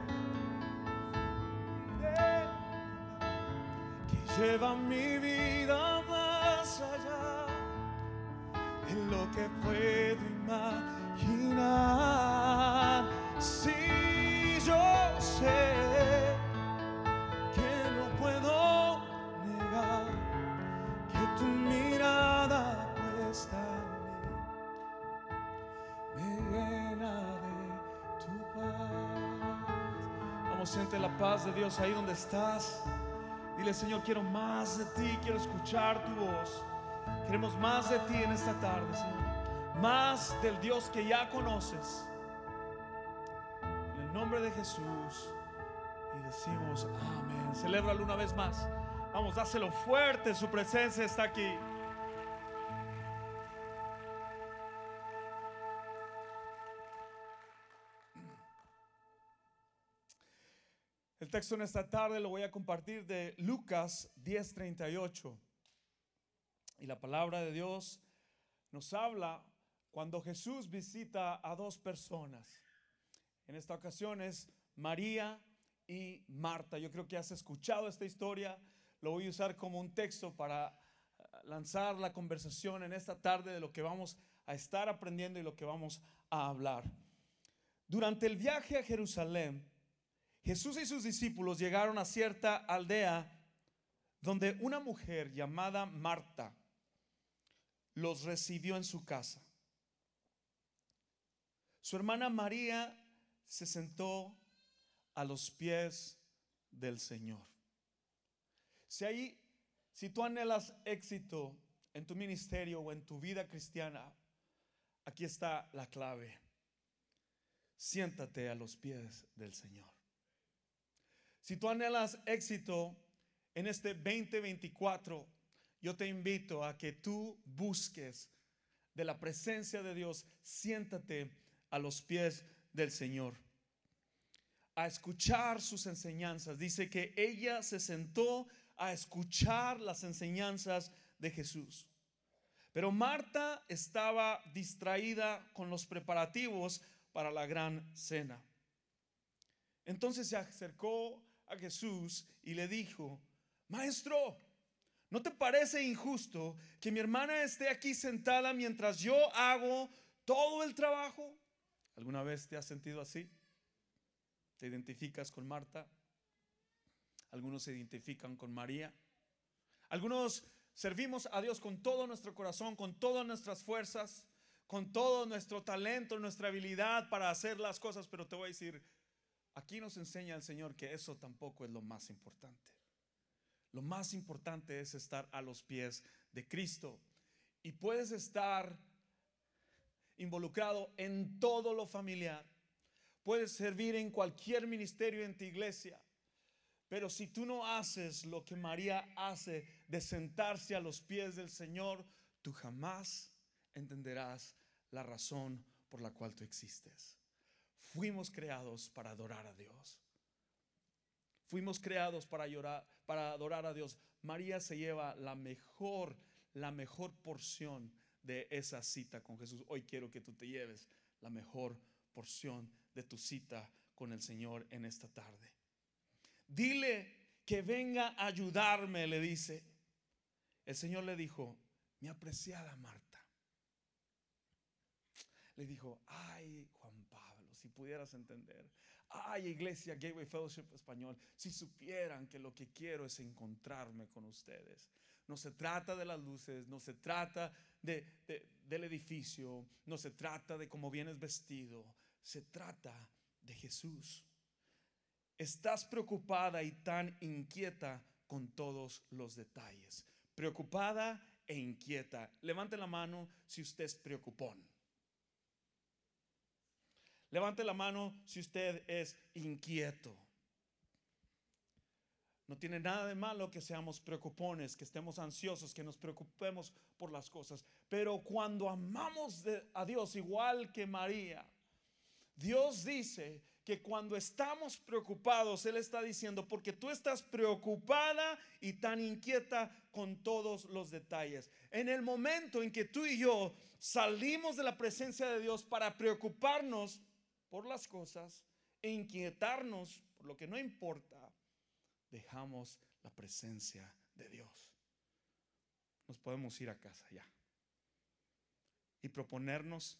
que 4.08 4.40
lleva 4.40 4.74
mi 4.74 5.18
vida 5.18 6.02
más 6.08 6.80
allá 6.80 7.25
lo 9.10 9.30
que 9.30 9.48
puedo 9.62 10.20
imaginar. 11.16 12.16
Si 13.38 14.58
yo 14.64 15.20
sé 15.20 15.74
que 17.54 17.70
no 17.96 18.04
puedo 18.18 19.00
negar 19.44 20.06
que 21.12 21.24
tu 21.38 21.44
mirada 21.44 22.94
puesta 22.94 23.62
en 26.16 26.24
mí 26.26 26.32
me 26.50 26.62
llena 26.70 27.12
de 27.44 27.60
tu 28.24 28.32
paz. 28.54 28.90
Vamos, 30.50 30.68
siente 30.70 30.98
la 30.98 31.16
paz 31.18 31.44
de 31.44 31.52
Dios 31.52 31.78
ahí 31.80 31.92
donde 31.92 32.12
estás. 32.12 32.82
Dile, 33.58 33.72
Señor, 33.72 34.02
quiero 34.02 34.22
más 34.22 34.78
de 34.78 34.84
ti, 34.86 35.18
quiero 35.22 35.38
escuchar 35.38 36.02
tu 36.04 36.14
voz. 36.14 36.62
Queremos 37.26 37.56
más 37.58 37.90
de 37.90 37.98
ti 38.00 38.22
en 38.22 38.32
esta 38.32 38.54
tarde, 38.60 38.94
Señor. 38.94 39.80
Más 39.80 40.40
del 40.42 40.60
Dios 40.60 40.90
que 40.90 41.06
ya 41.06 41.28
conoces. 41.30 42.08
En 43.62 44.02
el 44.02 44.12
nombre 44.12 44.40
de 44.40 44.50
Jesús. 44.52 45.32
Y 46.18 46.24
decimos, 46.24 46.86
amén. 47.00 47.54
Celébralo 47.54 48.04
una 48.04 48.16
vez 48.16 48.34
más. 48.34 48.68
Vamos, 49.12 49.34
dáselo 49.34 49.70
fuerte. 49.72 50.34
Su 50.34 50.48
presencia 50.48 51.04
está 51.04 51.24
aquí. 51.24 51.54
El 61.18 61.30
texto 61.32 61.56
en 61.56 61.62
esta 61.62 61.88
tarde 61.88 62.20
lo 62.20 62.28
voy 62.28 62.42
a 62.42 62.52
compartir 62.52 63.04
de 63.04 63.34
Lucas 63.38 64.08
10:38. 64.22 65.36
Y 66.78 66.86
la 66.86 67.00
palabra 67.00 67.40
de 67.40 67.52
Dios 67.52 68.00
nos 68.70 68.92
habla 68.92 69.44
cuando 69.90 70.20
Jesús 70.20 70.68
visita 70.68 71.40
a 71.42 71.56
dos 71.56 71.78
personas. 71.78 72.60
En 73.46 73.56
esta 73.56 73.74
ocasión 73.74 74.20
es 74.20 74.50
María 74.74 75.40
y 75.86 76.24
Marta. 76.28 76.78
Yo 76.78 76.90
creo 76.90 77.08
que 77.08 77.16
has 77.16 77.30
escuchado 77.30 77.88
esta 77.88 78.04
historia. 78.04 78.58
Lo 79.00 79.12
voy 79.12 79.26
a 79.26 79.30
usar 79.30 79.56
como 79.56 79.80
un 79.80 79.94
texto 79.94 80.34
para 80.34 80.78
eh, 81.18 81.22
lanzar 81.44 81.96
la 81.96 82.12
conversación 82.12 82.82
en 82.82 82.92
esta 82.92 83.20
tarde 83.20 83.52
de 83.52 83.60
lo 83.60 83.72
que 83.72 83.82
vamos 83.82 84.18
a 84.44 84.54
estar 84.54 84.88
aprendiendo 84.88 85.38
y 85.38 85.42
lo 85.42 85.56
que 85.56 85.64
vamos 85.64 86.02
a 86.28 86.48
hablar. 86.48 86.84
Durante 87.88 88.26
el 88.26 88.36
viaje 88.36 88.78
a 88.78 88.82
Jerusalén, 88.82 89.64
Jesús 90.44 90.76
y 90.76 90.86
sus 90.86 91.04
discípulos 91.04 91.58
llegaron 91.58 91.98
a 91.98 92.04
cierta 92.04 92.56
aldea 92.56 93.32
donde 94.20 94.56
una 94.60 94.80
mujer 94.80 95.32
llamada 95.32 95.86
Marta 95.86 96.52
los 97.96 98.22
recibió 98.24 98.76
en 98.76 98.84
su 98.84 99.04
casa. 99.04 99.42
Su 101.80 101.96
hermana 101.96 102.28
María 102.28 102.94
se 103.46 103.66
sentó 103.66 104.36
a 105.14 105.24
los 105.24 105.50
pies 105.50 106.18
del 106.70 107.00
Señor. 107.00 107.46
Si 108.86 109.04
ahí, 109.04 109.40
si 109.94 110.10
tú 110.10 110.22
anhelas 110.22 110.74
éxito 110.84 111.56
en 111.94 112.04
tu 112.04 112.14
ministerio 112.14 112.80
o 112.80 112.92
en 112.92 113.06
tu 113.06 113.18
vida 113.18 113.48
cristiana, 113.48 114.14
aquí 115.06 115.24
está 115.24 115.68
la 115.72 115.86
clave. 115.86 116.38
Siéntate 117.76 118.50
a 118.50 118.54
los 118.54 118.76
pies 118.76 119.26
del 119.36 119.54
Señor. 119.54 119.90
Si 121.40 121.56
tú 121.56 121.70
anhelas 121.70 122.18
éxito 122.26 122.94
en 123.54 123.68
este 123.68 123.94
2024, 123.94 125.35
yo 125.86 125.94
te 125.94 126.08
invito 126.08 126.64
a 126.64 126.76
que 126.76 126.90
tú 126.90 127.40
busques 127.44 128.28
de 128.92 129.04
la 129.04 129.20
presencia 129.20 129.84
de 129.84 129.94
Dios, 129.94 130.26
siéntate 130.42 131.30
a 131.70 131.78
los 131.78 132.02
pies 132.02 132.44
del 132.72 132.90
Señor, 132.90 133.38
a 134.74 134.88
escuchar 134.88 135.62
sus 135.62 135.86
enseñanzas. 135.86 136.58
Dice 136.58 136.90
que 136.90 137.14
ella 137.16 137.62
se 137.62 137.78
sentó 137.78 138.48
a 138.76 138.92
escuchar 138.92 139.78
las 139.78 140.02
enseñanzas 140.02 140.90
de 141.20 141.30
Jesús. 141.30 141.86
Pero 142.72 142.90
Marta 142.90 143.64
estaba 143.68 144.42
distraída 144.52 145.48
con 145.52 145.70
los 145.70 145.86
preparativos 145.86 146.82
para 147.12 147.30
la 147.30 147.46
gran 147.46 147.88
cena. 147.94 148.42
Entonces 149.84 150.26
se 150.26 150.36
acercó 150.36 151.22
a 151.46 151.56
Jesús 151.56 152.26
y 152.42 152.54
le 152.54 152.66
dijo, 152.66 153.20
Maestro, 153.68 154.36
¿no 155.10 155.22
te 155.22 155.30
parece 155.30 155.82
injusto 155.82 156.56
que 156.80 156.90
mi 156.90 157.00
hermana 157.00 157.42
esté 157.42 157.68
aquí 157.68 157.94
sentada 157.94 158.52
mientras 158.52 158.98
yo 158.98 159.16
hago 159.34 159.90
todo 160.24 160.62
el 160.64 160.74
trabajo? 160.74 161.36
¿Alguna 161.96 162.22
vez 162.22 162.48
te 162.48 162.56
has 162.56 162.66
sentido 162.66 163.00
así? 163.00 163.30
¿Te 164.56 164.66
identificas 164.66 165.30
con 165.30 165.46
Marta? 165.46 165.86
Algunos 167.30 167.62
se 167.62 167.72
identifican 167.72 168.36
con 168.36 168.52
María. 168.52 168.92
Algunos 169.88 170.44
servimos 170.74 171.28
a 171.32 171.40
Dios 171.40 171.60
con 171.60 171.82
todo 171.82 172.06
nuestro 172.06 172.34
corazón, 172.34 172.76
con 172.76 172.98
todas 172.98 173.26
nuestras 173.26 173.64
fuerzas, 173.64 174.26
con 174.66 174.92
todo 174.92 175.26
nuestro 175.26 175.62
talento, 175.62 176.18
nuestra 176.18 176.48
habilidad 176.48 177.08
para 177.08 177.30
hacer 177.30 177.60
las 177.60 177.78
cosas, 177.78 178.08
pero 178.08 178.26
te 178.26 178.36
voy 178.36 178.46
a 178.46 178.48
decir, 178.48 178.82
aquí 179.54 179.80
nos 179.80 179.96
enseña 179.96 180.34
el 180.34 180.42
Señor 180.42 180.74
que 180.74 180.92
eso 180.92 181.16
tampoco 181.16 181.64
es 181.64 181.70
lo 181.70 181.82
más 181.82 182.10
importante. 182.10 182.75
Lo 183.72 183.82
más 183.82 184.14
importante 184.14 184.80
es 184.80 184.94
estar 184.94 185.28
a 185.32 185.42
los 185.42 185.62
pies 185.62 186.02
de 186.32 186.46
Cristo. 186.46 187.00
Y 187.62 187.72
puedes 187.72 188.10
estar 188.10 188.78
involucrado 190.18 190.92
en 190.96 191.38
todo 191.40 191.74
lo 191.74 191.86
familiar. 191.86 192.44
Puedes 193.22 193.52
servir 193.52 193.96
en 193.96 194.10
cualquier 194.10 194.66
ministerio 194.66 195.24
en 195.24 195.36
tu 195.36 195.44
iglesia. 195.44 196.00
Pero 196.88 197.10
si 197.10 197.26
tú 197.26 197.44
no 197.44 197.66
haces 197.66 198.24
lo 198.24 198.44
que 198.44 198.56
María 198.56 199.08
hace 199.16 199.66
de 199.88 200.00
sentarse 200.00 200.76
a 200.76 200.80
los 200.80 201.00
pies 201.00 201.34
del 201.34 201.50
Señor, 201.50 202.04
tú 202.42 202.52
jamás 202.52 203.32
entenderás 203.74 204.56
la 204.92 205.02
razón 205.02 205.64
por 205.88 206.00
la 206.00 206.12
cual 206.12 206.34
tú 206.34 206.44
existes. 206.44 207.18
Fuimos 207.92 208.30
creados 208.30 208.88
para 208.90 209.10
adorar 209.10 209.46
a 209.46 209.54
Dios. 209.54 210.00
Fuimos 211.46 211.78
creados 211.80 212.26
para, 212.26 212.46
llorar, 212.46 212.86
para 213.06 213.32
adorar 213.32 213.66
a 213.66 213.72
Dios. 213.72 213.98
María 214.22 214.60
se 214.60 214.76
lleva 214.76 215.14
la 215.16 215.34
mejor, 215.34 216.16
la 216.54 216.70
mejor 216.70 217.14
porción 217.22 217.92
de 218.22 218.48
esa 218.50 218.82
cita 218.82 219.22
con 219.22 219.38
Jesús. 219.38 219.64
Hoy 219.68 219.82
quiero 219.82 220.10
que 220.10 220.20
tú 220.20 220.32
te 220.34 220.48
lleves 220.48 220.88
la 221.20 221.30
mejor 221.30 221.78
porción 222.12 222.70
de 222.94 223.04
tu 223.04 223.16
cita 223.16 223.70
con 223.94 224.12
el 224.12 224.20
Señor 224.20 224.66
en 224.70 224.84
esta 224.84 225.08
tarde. 225.08 225.52
Dile 226.46 227.14
que 227.44 227.62
venga 227.62 228.08
a 228.08 228.26
ayudarme, 228.26 229.06
le 229.06 229.20
dice. 229.20 229.62
El 230.64 230.74
Señor 230.74 231.04
le 231.04 231.14
dijo, 231.14 231.56
mi 232.00 232.08
apreciada 232.08 232.74
Marta. 232.76 233.24
Le 235.54 235.64
dijo, 235.64 236.02
ay 236.06 236.68
Juan 236.72 237.04
Pablo, 237.04 237.54
si 237.54 237.68
pudieras 237.68 238.12
entender. 238.14 238.68
Ay 239.24 239.48
Iglesia 239.48 239.94
Gateway 239.94 240.26
Fellowship 240.26 240.66
Español, 240.72 241.16
si 241.36 241.50
supieran 241.50 242.26
que 242.28 242.38
lo 242.38 242.54
que 242.54 242.68
quiero 242.68 243.06
es 243.06 243.18
encontrarme 243.20 244.08
con 244.08 244.24
ustedes. 244.26 244.90
No 245.26 245.36
se 245.36 245.50
trata 245.52 245.96
de 245.96 246.04
las 246.04 246.20
luces, 246.20 246.68
no 246.68 246.78
se 246.78 246.94
trata 246.94 247.52
de, 247.82 248.06
del 248.64 248.84
edificio, 248.84 249.66
no 249.86 249.98
se 249.98 250.10
trata 250.10 250.56
de 250.56 250.68
cómo 250.68 250.90
vienes 250.90 251.18
vestido, 251.18 251.84
se 252.22 252.42
trata 252.42 253.08
de 253.42 253.54
Jesús. 253.54 254.24
Estás 255.38 255.84
preocupada 255.84 256.62
y 256.62 256.72
tan 256.72 257.16
inquieta 257.20 258.02
con 258.26 258.48
todos 258.52 259.04
los 259.10 259.36
detalles. 259.36 260.06
Preocupada 260.34 261.26
e 261.46 261.56
inquieta. 261.58 262.30
Levante 262.42 262.76
la 262.76 262.86
mano 262.86 263.28
si 263.46 263.62
usted 263.62 263.84
es 263.84 263.94
preocupón. 263.94 264.66
Levante 267.36 267.62
la 267.64 267.74
mano 267.74 268.14
si 268.24 268.40
usted 268.40 268.82
es 268.86 269.14
inquieto. 269.34 270.16
No 272.46 272.56
tiene 272.56 272.80
nada 272.80 273.06
de 273.06 273.14
malo 273.14 273.50
que 273.50 273.60
seamos 273.60 274.00
preocupones, 274.00 274.74
que 274.74 274.84
estemos 274.84 275.18
ansiosos, 275.18 275.74
que 275.74 275.84
nos 275.84 275.98
preocupemos 275.98 276.72
por 276.96 277.12
las 277.12 277.28
cosas. 277.28 277.62
Pero 277.90 278.22
cuando 278.22 278.70
amamos 278.70 279.44
a 279.74 279.84
Dios 279.84 280.16
igual 280.16 280.72
que 280.72 280.86
María, 280.86 281.46
Dios 282.34 282.84
dice 282.84 283.42
que 283.66 283.82
cuando 283.82 284.16
estamos 284.16 284.78
preocupados, 284.78 285.66
Él 285.66 285.76
está 285.76 286.00
diciendo, 286.00 286.48
porque 286.48 286.72
tú 286.72 286.88
estás 286.88 287.20
preocupada 287.20 288.38
y 288.62 288.72
tan 288.72 288.98
inquieta 288.98 289.70
con 289.90 290.22
todos 290.22 290.64
los 290.64 290.90
detalles. 290.90 291.50
En 291.70 291.90
el 291.90 292.00
momento 292.00 292.62
en 292.62 292.72
que 292.72 292.86
tú 292.86 293.04
y 293.04 293.18
yo 293.18 293.54
salimos 293.78 294.56
de 294.56 294.62
la 294.62 294.78
presencia 294.78 295.28
de 295.28 295.40
Dios 295.40 295.62
para 295.62 295.98
preocuparnos 295.98 296.98
por 297.48 297.66
las 297.66 297.88
cosas 297.88 298.44
e 298.82 298.90
inquietarnos 298.90 300.02
por 300.16 300.26
lo 300.26 300.36
que 300.36 300.46
no 300.46 300.58
importa, 300.58 301.32
dejamos 302.10 302.80
la 303.02 303.10
presencia 303.10 303.94
de 304.14 304.28
Dios. 304.28 304.72
Nos 306.08 306.18
podemos 306.18 306.60
ir 306.60 306.70
a 306.70 306.78
casa 306.78 307.06
ya 307.10 307.26
y 309.02 309.08
proponernos 309.08 309.98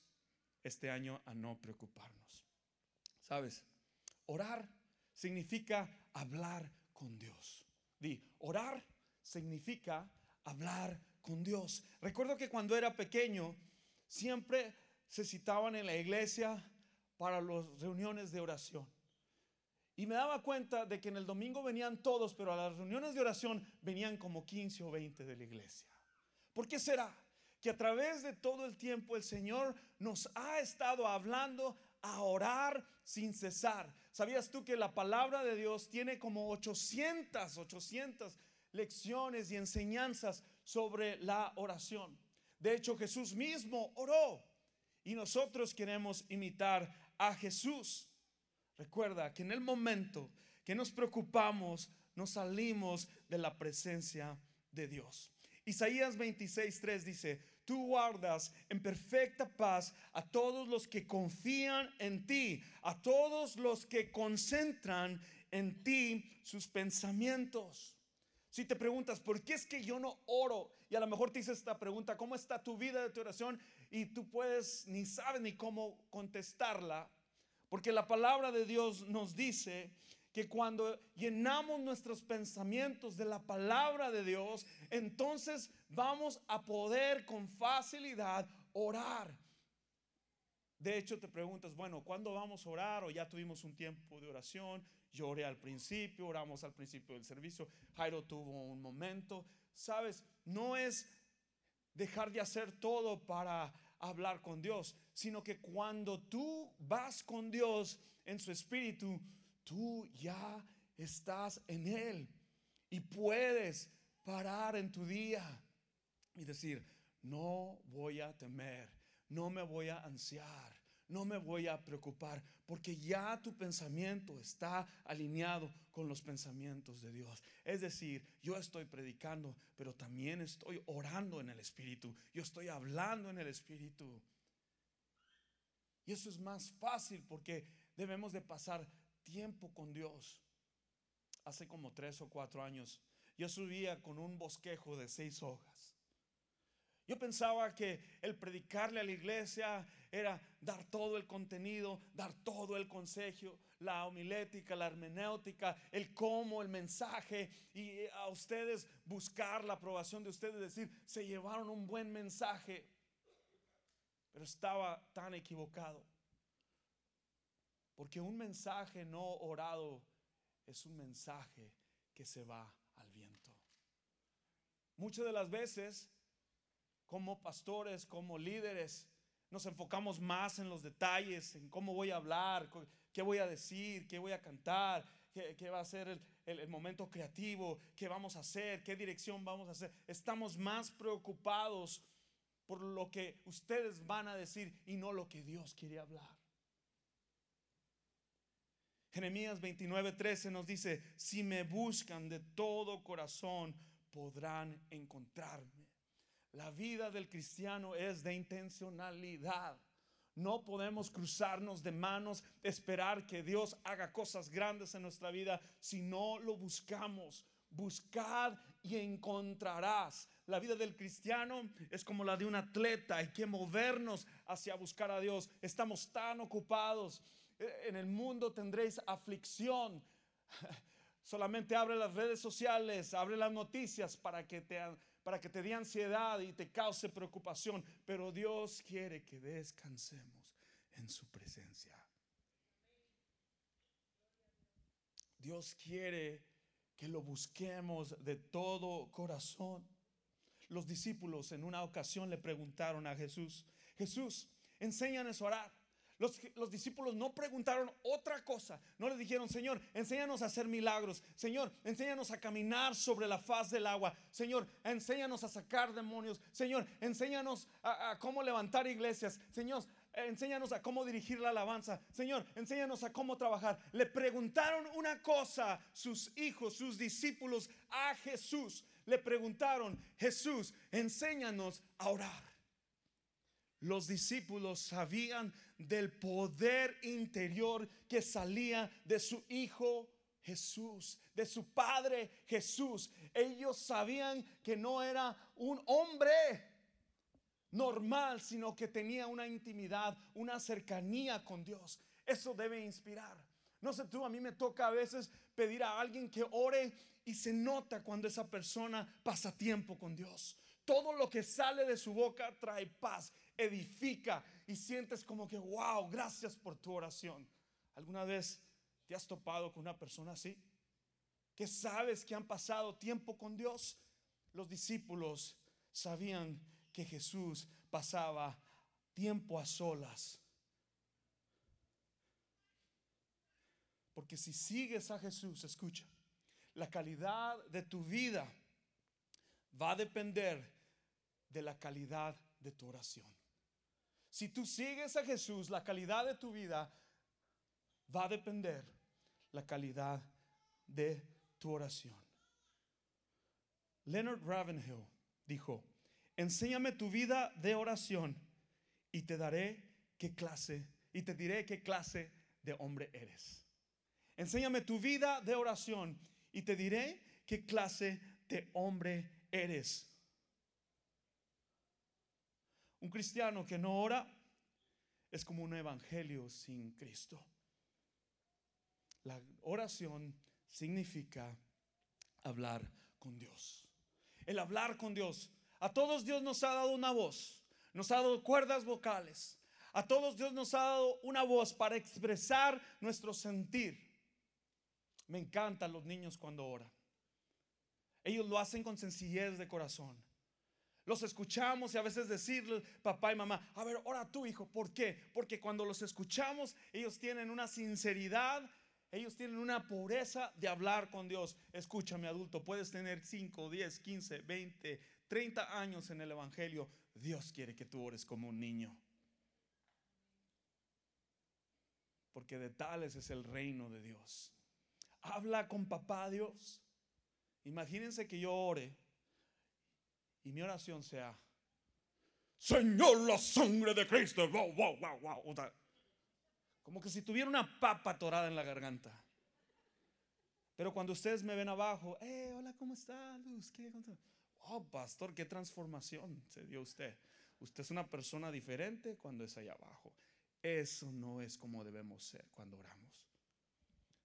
este 0.62 0.90
año 0.90 1.20
a 1.26 1.34
no 1.34 1.60
preocuparnos. 1.60 2.46
¿Sabes? 3.22 3.64
Orar 4.26 4.68
significa 5.14 5.88
hablar 6.12 6.72
con 6.92 7.18
Dios. 7.18 7.66
Di, 7.98 8.22
orar 8.38 8.84
significa 9.22 10.08
hablar 10.44 11.00
con 11.22 11.42
Dios. 11.42 11.84
Recuerdo 12.00 12.36
que 12.36 12.48
cuando 12.48 12.76
era 12.76 12.94
pequeño 12.94 13.56
siempre 14.06 14.76
se 15.08 15.24
citaban 15.24 15.76
en 15.76 15.86
la 15.86 15.96
iglesia 15.96 16.64
para 17.16 17.40
las 17.40 17.78
reuniones 17.80 18.32
de 18.32 18.40
oración. 18.40 18.86
Y 19.96 20.06
me 20.06 20.14
daba 20.14 20.42
cuenta 20.42 20.84
de 20.84 21.00
que 21.00 21.08
en 21.08 21.16
el 21.16 21.24
domingo 21.24 21.62
venían 21.62 22.02
todos, 22.02 22.34
pero 22.34 22.52
a 22.52 22.56
las 22.56 22.76
reuniones 22.76 23.14
de 23.14 23.20
oración 23.20 23.64
venían 23.80 24.18
como 24.18 24.44
15 24.44 24.84
o 24.84 24.90
20 24.90 25.24
de 25.24 25.36
la 25.36 25.44
iglesia. 25.44 25.88
¿Por 26.52 26.68
qué 26.68 26.78
será? 26.78 27.14
Que 27.60 27.70
a 27.70 27.76
través 27.76 28.22
de 28.22 28.34
todo 28.34 28.66
el 28.66 28.76
tiempo 28.76 29.16
el 29.16 29.22
Señor 29.22 29.74
nos 29.98 30.30
ha 30.34 30.60
estado 30.60 31.06
hablando 31.06 31.78
a 32.02 32.20
orar 32.20 32.86
sin 33.02 33.32
cesar. 33.32 33.92
¿Sabías 34.12 34.50
tú 34.50 34.64
que 34.64 34.76
la 34.76 34.94
palabra 34.94 35.42
de 35.42 35.56
Dios 35.56 35.88
tiene 35.88 36.18
como 36.18 36.50
800, 36.50 37.56
800 37.56 38.38
lecciones 38.72 39.50
y 39.50 39.56
enseñanzas 39.56 40.44
sobre 40.62 41.18
la 41.22 41.52
oración? 41.56 42.18
De 42.58 42.74
hecho, 42.74 42.96
Jesús 42.98 43.34
mismo 43.34 43.92
oró 43.94 44.44
y 45.04 45.14
nosotros 45.14 45.74
queremos 45.74 46.24
imitar 46.28 46.90
a 47.18 47.34
Jesús. 47.34 48.08
Recuerda 48.76 49.32
que 49.32 49.42
en 49.42 49.52
el 49.52 49.60
momento 49.60 50.30
que 50.64 50.74
nos 50.74 50.90
preocupamos, 50.90 51.90
nos 52.14 52.30
salimos 52.30 53.08
de 53.28 53.38
la 53.38 53.56
presencia 53.56 54.38
de 54.70 54.88
Dios. 54.88 55.32
Isaías 55.64 56.16
26:3 56.16 57.02
dice, 57.02 57.40
tú 57.64 57.86
guardas 57.86 58.52
en 58.68 58.80
perfecta 58.80 59.48
paz 59.48 59.94
a 60.12 60.22
todos 60.22 60.68
los 60.68 60.86
que 60.86 61.06
confían 61.06 61.92
en 61.98 62.24
ti, 62.26 62.62
a 62.82 63.00
todos 63.02 63.56
los 63.56 63.84
que 63.84 64.10
concentran 64.10 65.20
en 65.50 65.82
ti 65.82 66.24
sus 66.42 66.68
pensamientos. 66.68 67.96
Si 68.48 68.64
te 68.64 68.76
preguntas, 68.76 69.20
¿por 69.20 69.42
qué 69.42 69.54
es 69.54 69.66
que 69.66 69.82
yo 69.82 69.98
no 69.98 70.22
oro? 70.26 70.70
Y 70.88 70.94
a 70.94 71.00
lo 71.00 71.06
mejor 71.06 71.30
te 71.30 71.40
hice 71.40 71.52
esta 71.52 71.78
pregunta, 71.78 72.16
¿cómo 72.16 72.34
está 72.34 72.62
tu 72.62 72.78
vida 72.78 73.02
de 73.02 73.10
tu 73.10 73.20
oración? 73.20 73.60
Y 73.90 74.06
tú 74.06 74.28
puedes, 74.28 74.86
ni 74.86 75.06
sabes 75.06 75.40
ni 75.40 75.56
cómo 75.56 75.98
contestarla. 76.10 77.10
Porque 77.68 77.92
la 77.92 78.06
palabra 78.06 78.52
de 78.52 78.64
Dios 78.64 79.06
nos 79.08 79.34
dice 79.34 79.92
que 80.32 80.48
cuando 80.48 81.00
llenamos 81.14 81.80
nuestros 81.80 82.22
pensamientos 82.22 83.16
de 83.16 83.24
la 83.24 83.42
palabra 83.46 84.10
de 84.10 84.22
Dios, 84.22 84.66
entonces 84.90 85.70
vamos 85.88 86.40
a 86.46 86.62
poder 86.64 87.24
con 87.24 87.48
facilidad 87.48 88.46
orar. 88.72 89.34
De 90.78 90.98
hecho, 90.98 91.18
te 91.18 91.26
preguntas, 91.26 91.74
bueno, 91.74 92.02
¿cuándo 92.04 92.34
vamos 92.34 92.66
a 92.66 92.70
orar? 92.70 93.04
O 93.04 93.10
ya 93.10 93.26
tuvimos 93.26 93.64
un 93.64 93.74
tiempo 93.74 94.20
de 94.20 94.28
oración. 94.28 94.84
Yo 95.10 95.28
oré 95.28 95.46
al 95.46 95.56
principio, 95.56 96.26
oramos 96.26 96.62
al 96.64 96.74
principio 96.74 97.14
del 97.14 97.24
servicio. 97.24 97.66
Jairo 97.94 98.22
tuvo 98.24 98.64
un 98.64 98.82
momento. 98.82 99.46
Sabes, 99.72 100.22
no 100.44 100.76
es 100.76 101.10
dejar 101.96 102.30
de 102.30 102.40
hacer 102.40 102.72
todo 102.72 103.24
para 103.24 103.72
hablar 103.98 104.40
con 104.42 104.60
Dios, 104.60 104.94
sino 105.12 105.42
que 105.42 105.58
cuando 105.60 106.20
tú 106.20 106.72
vas 106.78 107.22
con 107.24 107.50
Dios 107.50 107.98
en 108.24 108.38
su 108.38 108.52
espíritu, 108.52 109.20
tú 109.64 110.06
ya 110.14 110.64
estás 110.96 111.60
en 111.66 111.86
Él 111.88 112.28
y 112.90 113.00
puedes 113.00 113.90
parar 114.24 114.76
en 114.76 114.90
tu 114.92 115.04
día 115.04 115.44
y 116.34 116.44
decir, 116.44 116.86
no 117.22 117.78
voy 117.86 118.20
a 118.20 118.36
temer, 118.36 118.92
no 119.28 119.50
me 119.50 119.62
voy 119.62 119.88
a 119.88 120.04
ansiar, 120.04 120.75
no 121.08 121.24
me 121.24 121.38
voy 121.38 121.68
a 121.68 121.82
preocupar, 121.82 122.42
porque 122.64 122.96
ya 122.96 123.40
tu 123.40 123.56
pensamiento 123.56 124.40
está 124.40 124.86
alineado 125.04 125.72
con 125.90 126.08
los 126.08 126.20
pensamientos 126.20 127.00
de 127.00 127.10
Dios. 127.10 127.42
Es 127.64 127.80
decir, 127.80 128.26
yo 128.42 128.56
estoy 128.56 128.84
predicando, 128.84 129.56
pero 129.76 129.94
también 129.94 130.40
estoy 130.40 130.82
orando 130.86 131.40
en 131.40 131.50
el 131.50 131.60
Espíritu, 131.60 132.14
yo 132.32 132.42
estoy 132.42 132.68
hablando 132.68 133.30
en 133.30 133.38
el 133.38 133.48
Espíritu. 133.48 134.20
Y 136.04 136.12
eso 136.12 136.28
es 136.28 136.38
más 136.38 136.72
fácil 136.72 137.24
porque 137.24 137.66
debemos 137.96 138.32
de 138.32 138.40
pasar 138.40 138.86
tiempo 139.24 139.72
con 139.74 139.92
Dios. 139.92 140.42
Hace 141.44 141.68
como 141.68 141.92
tres 141.92 142.20
o 142.20 142.28
cuatro 142.28 142.62
años, 142.62 143.00
yo 143.36 143.48
subía 143.48 144.02
con 144.02 144.18
un 144.18 144.38
bosquejo 144.38 144.96
de 144.96 145.08
seis 145.08 145.42
hojas. 145.42 145.96
Yo 147.06 147.18
pensaba 147.18 147.72
que 147.74 148.00
el 148.20 148.34
predicarle 148.34 149.00
a 149.00 149.04
la 149.04 149.12
iglesia 149.12 149.86
era 150.16 150.40
dar 150.60 150.84
todo 150.84 151.16
el 151.16 151.26
contenido, 151.26 152.00
dar 152.14 152.32
todo 152.42 152.76
el 152.76 152.88
consejo, 152.88 153.58
la 153.80 154.06
homilética, 154.06 154.74
la 154.74 154.86
hermenéutica, 154.86 155.76
el 155.92 156.14
cómo, 156.14 156.62
el 156.62 156.68
mensaje 156.68 157.50
y 157.74 158.06
a 158.06 158.28
ustedes 158.28 158.88
buscar 159.04 159.64
la 159.64 159.74
aprobación 159.74 160.24
de 160.24 160.30
ustedes, 160.30 160.58
decir, 160.58 160.90
se 161.04 161.26
llevaron 161.26 161.68
un 161.68 161.86
buen 161.86 162.10
mensaje, 162.12 162.88
pero 164.32 164.44
estaba 164.44 165.02
tan 165.12 165.34
equivocado. 165.34 166.04
Porque 167.94 168.20
un 168.20 168.36
mensaje 168.36 169.04
no 169.04 169.36
orado 169.36 170.02
es 170.66 170.84
un 170.86 170.96
mensaje 170.96 171.72
que 172.14 172.24
se 172.24 172.44
va 172.44 172.72
al 172.96 173.10
viento. 173.12 173.52
Muchas 174.96 175.24
de 175.24 175.32
las 175.32 175.50
veces, 175.50 176.08
como 177.06 177.40
pastores, 177.40 178.06
como 178.06 178.38
líderes, 178.38 179.06
nos 179.50 179.66
enfocamos 179.66 180.20
más 180.20 180.58
en 180.58 180.68
los 180.68 180.82
detalles, 180.82 181.54
en 181.54 181.68
cómo 181.68 181.94
voy 181.94 182.10
a 182.10 182.16
hablar, 182.16 182.68
qué 183.12 183.22
voy 183.22 183.38
a 183.38 183.46
decir, 183.46 184.06
qué 184.06 184.18
voy 184.18 184.32
a 184.32 184.40
cantar, 184.40 185.04
qué, 185.32 185.70
va 185.70 185.80
a 185.80 185.84
ser 185.84 186.08
el, 186.08 186.20
el, 186.46 186.68
momento 186.68 187.10
creativo, 187.10 187.78
qué 187.94 188.08
vamos 188.08 188.36
a 188.36 188.40
hacer, 188.40 188.82
qué 188.82 188.96
dirección 188.96 189.44
vamos 189.44 189.68
a 189.68 189.72
hacer. 189.72 189.92
Estamos 190.06 190.58
más 190.58 190.90
preocupados 190.90 192.02
por 192.66 192.80
lo 192.80 193.10
que 193.10 193.40
ustedes 193.44 194.04
van 194.06 194.28
a 194.28 194.36
decir 194.36 194.78
y 194.84 194.96
no 194.96 195.12
lo 195.12 195.28
que 195.28 195.42
Dios 195.42 195.74
quiere 195.74 195.98
hablar. 195.98 196.36
Jeremías 199.16 199.62
29:13 199.62 200.50
nos 200.50 200.66
dice, 200.66 201.02
si 201.16 201.42
me 201.42 201.62
buscan 201.62 202.28
de 202.28 202.40
todo 202.40 203.02
corazón, 203.02 203.74
podrán 204.10 204.78
encontrarme. 204.90 205.85
La 206.56 206.70
vida 206.70 207.10
del 207.10 207.28
cristiano 207.28 207.94
es 207.94 208.22
de 208.22 208.32
intencionalidad. 208.32 209.78
No 210.36 210.64
podemos 210.64 211.10
cruzarnos 211.10 211.82
de 211.82 211.92
manos, 211.92 212.42
esperar 212.62 213.26
que 213.26 213.42
Dios 213.42 213.76
haga 213.84 214.10
cosas 214.10 214.48
grandes 214.48 214.94
en 214.94 215.02
nuestra 215.02 215.30
vida 215.30 215.60
si 215.80 216.00
no 216.00 216.38
lo 216.38 216.56
buscamos. 216.56 217.44
Buscad 217.68 218.56
y 218.82 218.96
encontrarás. 218.96 220.30
La 220.46 220.58
vida 220.58 220.76
del 220.76 220.96
cristiano 220.96 221.68
es 221.90 222.02
como 222.02 222.24
la 222.24 222.38
de 222.38 222.46
un 222.46 222.54
atleta. 222.54 223.16
Hay 223.16 223.28
que 223.28 223.44
movernos 223.44 224.26
hacia 224.46 224.76
buscar 224.76 225.10
a 225.10 225.20
Dios. 225.20 225.50
Estamos 225.60 226.10
tan 226.10 226.40
ocupados 226.40 227.22
en 227.58 227.96
el 227.96 228.06
mundo 228.06 228.50
tendréis 228.50 228.98
aflicción. 229.06 230.02
Solamente 231.22 231.76
abre 231.76 231.96
las 231.96 232.14
redes 232.14 232.40
sociales, 232.40 233.12
abre 233.12 233.36
las 233.36 233.52
noticias 233.52 234.16
para 234.16 234.46
que 234.46 234.62
te, 234.62 234.80
para 235.26 235.40
que 235.40 235.48
te 235.48 235.60
dé 235.60 235.74
ansiedad 235.74 236.38
y 236.38 236.52
te 236.52 236.70
cause 236.70 237.08
preocupación. 237.08 237.84
Pero 238.04 238.30
Dios 238.30 238.80
quiere 238.86 239.24
que 239.24 239.40
descansemos 239.40 240.54
en 240.92 241.08
su 241.08 241.26
presencia. 241.26 241.98
Dios 245.36 245.74
quiere 245.82 246.44
que 246.94 247.08
lo 247.08 247.22
busquemos 247.22 248.14
de 248.22 248.36
todo 248.36 249.10
corazón. 249.10 249.84
Los 250.68 250.86
discípulos 250.86 251.50
en 251.50 251.64
una 251.64 251.82
ocasión 251.82 252.30
le 252.30 252.38
preguntaron 252.38 253.04
a 253.08 253.16
Jesús, 253.16 253.66
Jesús, 253.98 254.48
enséñanos 254.78 255.42
a 255.42 255.44
orar. 255.44 255.75
Los, 256.18 256.70
discípulos 256.70 257.14
no 257.14 257.34
preguntaron 257.34 257.90
otra 258.02 258.42
cosa. 258.42 258.80
No 258.98 259.08
le 259.08 259.16
dijeron, 259.16 259.48
Señor, 259.48 259.80
enséñanos 259.92 260.40
a 260.40 260.46
hacer 260.46 260.66
milagros. 260.66 261.22
Señor, 261.34 261.70
enséñanos 261.84 262.30
a 262.30 262.40
caminar 262.40 262.94
sobre 262.94 263.26
la 263.26 263.38
faz 263.38 263.70
del 263.70 263.86
agua. 263.86 264.14
Señor, 264.30 264.66
enséñanos 264.82 265.44
a 265.44 265.48
sacar 265.48 265.92
demonios. 265.92 266.40
Señor, 266.52 266.86
enséñanos 267.00 267.68
a, 267.82 268.18
cómo 268.18 268.42
levantar 268.42 268.86
iglesias. 268.86 269.38
Señor, 269.50 269.84
enséñanos 270.14 270.72
a 270.72 270.80
cómo 270.80 271.04
dirigir 271.04 271.38
la 271.38 271.50
alabanza. 271.50 272.00
Señor, 272.12 272.46
enséñanos 272.54 273.04
a 273.04 273.12
cómo 273.12 273.36
trabajar. 273.36 273.78
Le 273.92 274.06
preguntaron 274.06 274.86
una 274.94 275.20
cosa 275.22 275.78
sus 275.92 276.32
hijos, 276.38 276.76
sus 276.76 276.96
discípulos 276.96 277.68
a 277.90 278.14
Jesús. 278.16 278.84
Le 279.04 279.18
preguntaron, 279.18 280.02
Jesús, 280.16 280.72
enséñanos 280.90 281.82
a 281.98 282.08
orar. 282.08 282.55
Los 283.86 284.08
discípulos 284.08 284.80
sabían 284.80 285.54
del 285.78 286.10
poder 286.10 286.98
interior 287.02 287.88
que 288.08 288.20
salía 288.20 288.90
de 289.04 289.20
su 289.20 289.44
Hijo 289.48 290.10
Jesús, 290.42 291.20
de 291.32 291.46
su 291.46 291.72
Padre 291.72 292.42
Jesús. 292.46 293.12
Ellos 293.32 293.78
sabían 293.78 294.44
que 294.60 294.76
no 294.76 295.04
era 295.04 295.36
un 295.54 295.80
hombre 295.86 296.32
normal, 297.70 298.40
sino 298.40 298.74
que 298.74 298.88
tenía 298.88 299.28
una 299.28 299.46
intimidad, 299.46 300.18
una 300.34 300.58
cercanía 300.58 301.44
con 301.44 301.62
Dios. 301.62 302.00
Eso 302.26 302.54
debe 302.54 302.80
inspirar. 302.80 303.38
No 303.80 303.92
sé 303.92 304.06
tú, 304.06 304.24
a 304.24 304.28
mí 304.28 304.40
me 304.40 304.50
toca 304.50 304.88
a 304.88 304.90
veces 304.90 305.30
pedir 305.54 305.84
a 305.84 306.00
alguien 306.00 306.28
que 306.28 306.44
ore 306.50 306.92
y 307.24 307.34
se 307.34 307.52
nota 307.52 308.02
cuando 308.02 308.26
esa 308.26 308.50
persona 308.50 309.06
pasa 309.22 309.56
tiempo 309.56 309.96
con 309.96 310.16
Dios. 310.16 310.56
Todo 310.84 311.12
lo 311.12 311.30
que 311.30 311.44
sale 311.44 311.84
de 311.84 311.96
su 311.96 312.12
boca 312.12 312.52
trae 312.58 312.86
paz 312.86 313.32
edifica 313.56 314.44
y 314.66 314.76
sientes 314.76 315.24
como 315.24 315.48
que, 315.48 315.58
wow, 315.58 316.08
gracias 316.08 316.56
por 316.56 316.76
tu 316.76 316.92
oración. 316.92 317.48
¿Alguna 317.94 318.24
vez 318.24 318.60
te 319.06 319.14
has 319.14 319.26
topado 319.26 319.72
con 319.72 319.82
una 319.82 319.98
persona 319.98 320.32
así? 320.32 320.60
Que 321.54 321.66
sabes 321.66 322.24
que 322.24 322.34
han 322.34 322.46
pasado 322.46 322.94
tiempo 322.96 323.36
con 323.36 323.56
Dios. 323.56 323.96
Los 324.52 324.68
discípulos 324.68 325.56
sabían 325.92 326.60
que 326.92 327.04
Jesús 327.04 327.68
pasaba 327.90 328.58
tiempo 329.12 329.58
a 329.58 329.64
solas. 329.64 330.40
Porque 334.12 334.36
si 334.36 334.52
sigues 334.52 335.10
a 335.10 335.18
Jesús, 335.18 335.64
escucha, 335.64 336.04
la 336.74 336.90
calidad 336.90 337.62
de 337.66 337.82
tu 337.82 338.04
vida 338.04 338.50
va 339.80 339.92
a 339.92 339.96
depender 339.96 340.70
de 341.48 341.62
la 341.62 341.78
calidad 341.78 342.38
de 342.60 342.72
tu 342.72 342.88
oración. 342.88 343.26
Si 344.36 344.50
tú 344.50 344.66
sigues 344.66 345.16
a 345.16 345.24
Jesús, 345.24 345.70
la 345.70 345.82
calidad 345.82 346.26
de 346.26 346.34
tu 346.34 346.52
vida 346.52 346.92
va 348.14 348.26
a 348.26 348.28
depender 348.28 348.84
la 349.52 349.64
calidad 349.64 350.22
de 350.86 351.26
tu 351.58 351.70
oración. 351.70 352.14
Leonard 354.04 354.44
Ravenhill 354.44 355.06
dijo, 355.46 355.82
enséñame 356.36 356.92
tu 356.92 357.08
vida 357.08 357.50
de 357.62 357.74
oración 357.74 358.36
y 359.10 359.22
te 359.22 359.38
daré 359.38 359.82
qué 360.18 360.34
clase, 360.34 360.86
y 361.14 361.22
te 361.22 361.32
diré 361.32 361.64
qué 361.64 361.82
clase 361.82 362.30
de 362.60 362.74
hombre 362.78 363.08
eres. 363.14 363.66
Enséñame 364.36 364.82
tu 364.82 365.00
vida 365.00 365.40
de 365.40 365.54
oración 365.54 366.20
y 366.52 366.60
te 366.60 366.76
diré 366.76 367.22
qué 367.46 367.64
clase 367.64 368.20
de 368.50 368.68
hombre 368.74 369.30
eres. 369.50 370.14
Un 373.00 373.10
cristiano 373.10 373.66
que 373.66 373.78
no 373.78 374.00
ora 374.00 374.26
es 375.30 375.44
como 375.44 375.62
un 375.62 375.74
evangelio 375.74 376.48
sin 376.48 376.92
Cristo. 376.92 377.44
La 379.24 379.40
oración 379.62 380.34
significa 380.68 381.58
hablar 382.42 382.88
con 383.18 383.38
Dios. 383.38 383.84
El 384.46 384.58
hablar 384.58 384.96
con 384.96 385.14
Dios. 385.14 385.50
A 385.80 385.92
todos 385.92 386.24
Dios 386.24 386.42
nos 386.42 386.62
ha 386.64 386.74
dado 386.74 386.92
una 386.92 387.12
voz, 387.12 387.62
nos 387.92 388.10
ha 388.10 388.16
dado 388.16 388.42
cuerdas 388.42 388.84
vocales. 388.84 389.58
A 389.92 390.06
todos 390.06 390.36
Dios 390.36 390.52
nos 390.52 390.74
ha 390.74 390.82
dado 390.82 391.16
una 391.22 391.42
voz 391.42 391.72
para 391.72 391.96
expresar 391.96 392.80
nuestro 393.00 393.32
sentir. 393.32 393.98
Me 395.26 395.38
encantan 395.38 395.92
los 395.92 396.04
niños 396.04 396.36
cuando 396.36 396.66
oran. 396.66 396.90
Ellos 398.22 398.46
lo 398.46 398.58
hacen 398.58 398.82
con 398.82 398.98
sencillez 398.98 399.56
de 399.56 399.66
corazón. 399.66 400.22
Los 401.06 401.22
escuchamos 401.22 401.94
y 401.94 401.98
a 401.98 402.02
veces 402.02 402.28
decirles, 402.28 402.82
papá 403.00 403.32
y 403.32 403.36
mamá, 403.36 403.70
a 403.76 403.84
ver, 403.84 404.00
ora 404.04 404.28
tú, 404.30 404.44
hijo. 404.44 404.66
¿Por 404.66 404.92
qué? 404.92 405.16
Porque 405.32 405.60
cuando 405.60 405.84
los 405.84 406.02
escuchamos, 406.02 406.74
ellos 406.92 407.20
tienen 407.20 407.48
una 407.48 407.68
sinceridad, 407.68 408.68
ellos 409.12 409.36
tienen 409.36 409.58
una 409.58 409.86
pureza 409.86 410.52
de 410.56 410.66
hablar 410.66 411.08
con 411.08 411.28
Dios. 411.28 411.56
Escúchame, 411.72 412.26
adulto, 412.26 412.64
puedes 412.64 412.90
tener 412.90 413.24
5, 413.24 413.70
10, 413.70 414.00
15, 414.00 414.38
20, 414.40 415.00
30 415.28 415.80
años 415.80 416.10
en 416.10 416.20
el 416.20 416.32
Evangelio. 416.32 416.90
Dios 417.14 417.52
quiere 417.52 417.76
que 417.76 417.86
tú 417.86 418.02
ores 418.02 418.26
como 418.26 418.48
un 418.48 418.58
niño. 418.58 418.98
Porque 422.32 422.58
de 422.58 422.70
tales 422.70 423.14
es 423.14 423.30
el 423.30 423.44
reino 423.44 423.88
de 423.90 424.02
Dios. 424.02 424.52
Habla 425.22 425.68
con 425.68 425.86
papá 425.86 426.28
Dios. 426.30 426.82
Imagínense 427.62 428.26
que 428.26 428.40
yo 428.40 428.52
ore 428.52 428.96
y 430.46 430.52
mi 430.52 430.62
oración 430.62 431.02
sea, 431.02 431.36
Señor, 432.56 433.20
la 433.22 433.36
sangre 433.36 433.92
de 433.94 434.06
Cristo. 434.06 434.48
Wow, 434.48 434.74
wow, 434.74 434.96
wow, 434.96 435.42
wow. 435.42 435.54
como 436.82 437.00
que 437.00 437.10
si 437.10 437.22
tuviera 437.22 437.48
una 437.48 437.68
papa 437.80 438.12
atorada 438.12 438.46
en 438.46 438.54
la 438.54 438.62
garganta. 438.62 439.12
Pero 440.76 440.94
cuando 440.94 441.14
ustedes 441.14 441.42
me 441.42 441.56
ven 441.56 441.68
abajo, 441.68 442.16
eh, 442.20 442.52
hola, 442.54 442.72
¿cómo 442.78 442.94
está, 442.94 443.36
Luz? 443.38 443.72
¿Qué? 443.72 443.90
Oh, 444.68 444.88
pastor, 444.88 445.34
qué 445.34 445.44
transformación 445.44 446.40
se 446.46 446.62
dio 446.64 446.80
usted. 446.80 447.18
Usted 447.58 447.80
es 447.80 447.90
una 447.90 448.08
persona 448.08 448.52
diferente 448.52 449.16
cuando 449.16 449.42
es 449.42 449.56
allá 449.58 449.72
abajo. 449.72 450.14
Eso 450.62 451.10
no 451.10 451.42
es 451.42 451.58
como 451.58 451.82
debemos 451.82 452.22
ser 452.22 452.46
cuando 452.52 452.78
oramos. 452.78 453.20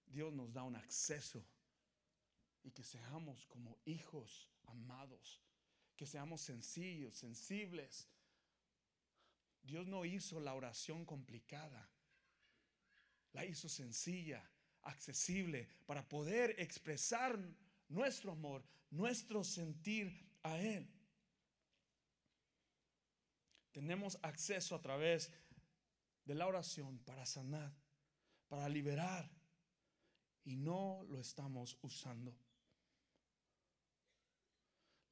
Dios 0.06 0.32
nos 0.32 0.52
da 0.52 0.62
un 0.62 0.76
acceso 0.76 1.44
y 2.62 2.70
que 2.70 2.84
seamos 2.84 3.44
como 3.46 3.80
hijos 3.86 4.48
amados 4.66 5.42
que 6.02 6.06
seamos 6.06 6.40
sencillos, 6.40 7.14
sensibles. 7.14 8.08
Dios 9.62 9.86
no 9.86 10.04
hizo 10.04 10.40
la 10.40 10.52
oración 10.52 11.04
complicada, 11.06 11.88
la 13.32 13.44
hizo 13.44 13.68
sencilla, 13.68 14.42
accesible, 14.82 15.68
para 15.86 16.02
poder 16.08 16.56
expresar 16.58 17.38
nuestro 17.88 18.32
amor, 18.32 18.64
nuestro 18.90 19.44
sentir 19.44 20.28
a 20.42 20.58
Él. 20.58 20.92
Tenemos 23.70 24.18
acceso 24.22 24.74
a 24.74 24.82
través 24.82 25.30
de 26.24 26.34
la 26.34 26.48
oración 26.48 26.98
para 27.04 27.24
sanar, 27.26 27.72
para 28.48 28.68
liberar, 28.68 29.30
y 30.42 30.56
no 30.56 31.04
lo 31.08 31.20
estamos 31.20 31.78
usando. 31.80 32.36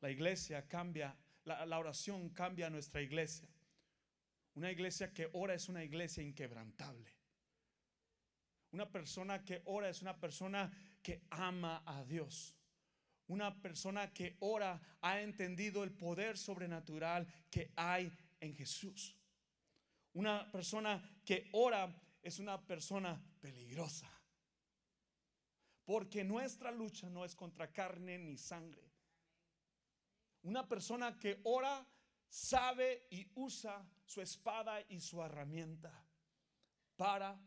La 0.01 0.11
iglesia 0.11 0.67
cambia, 0.67 1.17
la, 1.45 1.79
oración 1.79 2.31
cambia 2.31 2.71
nuestra 2.71 3.03
iglesia. 3.03 3.49
Una 4.55 4.71
iglesia 4.71 5.13
que 5.13 5.29
ora 5.33 5.55
es 5.55 5.69
una 5.69 5.85
iglesia 5.85 6.23
inquebrantable. 6.23 7.11
Una 8.73 8.91
persona 8.91 9.45
que 9.45 9.63
ora 9.67 9.89
es 9.89 10.01
una 10.01 10.19
persona 10.19 10.73
que 11.03 11.27
ama 11.31 11.83
a 11.85 12.05
Dios. 12.05 12.57
Una 13.27 13.61
persona 13.61 14.13
que 14.13 14.37
ora 14.41 14.81
ha 15.03 15.21
entendido 15.21 15.85
el 15.85 15.93
poder 15.93 16.37
sobrenatural 16.37 17.27
que 17.51 17.73
hay 17.77 18.11
en 18.41 18.55
Jesús. 18.55 19.17
Una 20.15 20.51
persona 20.51 21.21
que 21.25 21.49
ora 21.53 21.95
es 22.23 22.39
una 22.39 22.61
persona 22.67 23.23
peligrosa. 23.41 24.11
Porque 25.85 26.25
nuestra 26.25 26.71
lucha 26.71 27.09
no 27.09 27.25
es 27.25 27.35
contra 27.35 27.73
carne 27.73 28.19
ni 28.19 28.37
sangre, 28.37 28.90
una 30.43 30.67
persona 30.67 31.19
que 31.19 31.41
ora 31.45 31.87
sabe 32.29 33.07
y 33.11 33.31
usa 33.35 33.87
su 34.05 34.21
espada 34.21 34.81
y 34.89 35.01
su 35.01 35.23
herramienta 35.23 35.93
para 36.97 37.39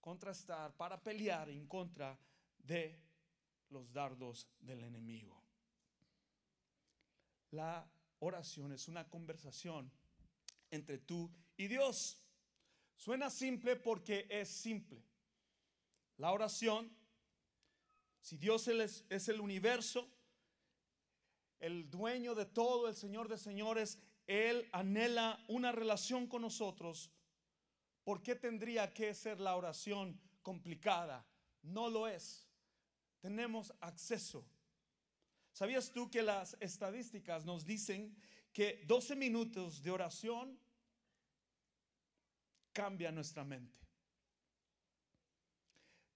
contrastar, 0.00 0.76
para 0.76 1.02
pelear 1.02 1.48
en 1.50 1.66
contra 1.66 2.18
de 2.58 3.00
los 3.70 3.92
dardos 3.92 4.48
del 4.60 4.84
enemigo. 4.84 5.42
La 7.50 7.88
oración 8.20 8.72
es 8.72 8.88
una 8.88 9.08
conversación 9.08 9.90
entre 10.70 10.98
tú 10.98 11.30
y 11.56 11.68
Dios. 11.68 12.20
Suena 12.96 13.30
simple 13.30 13.76
porque 13.76 14.26
es 14.30 14.48
simple. 14.48 15.02
La 16.16 16.32
oración, 16.32 16.90
si 18.20 18.36
Dios 18.36 18.68
es 18.68 19.28
el 19.28 19.40
universo, 19.40 20.13
el 21.64 21.90
dueño 21.90 22.34
de 22.34 22.44
todo, 22.44 22.88
el 22.88 22.94
Señor 22.94 23.26
de 23.26 23.38
señores, 23.38 23.98
Él 24.26 24.68
anhela 24.72 25.42
una 25.48 25.72
relación 25.72 26.26
con 26.26 26.42
nosotros. 26.42 27.10
¿Por 28.04 28.22
qué 28.22 28.34
tendría 28.34 28.92
que 28.92 29.14
ser 29.14 29.40
la 29.40 29.56
oración 29.56 30.20
complicada? 30.42 31.26
No 31.62 31.88
lo 31.88 32.06
es. 32.06 32.46
Tenemos 33.18 33.72
acceso. 33.80 34.46
¿Sabías 35.54 35.90
tú 35.90 36.10
que 36.10 36.20
las 36.20 36.54
estadísticas 36.60 37.46
nos 37.46 37.64
dicen 37.64 38.14
que 38.52 38.84
12 38.86 39.16
minutos 39.16 39.82
de 39.82 39.90
oración 39.90 40.60
cambia 42.74 43.10
nuestra 43.10 43.42
mente? 43.42 43.80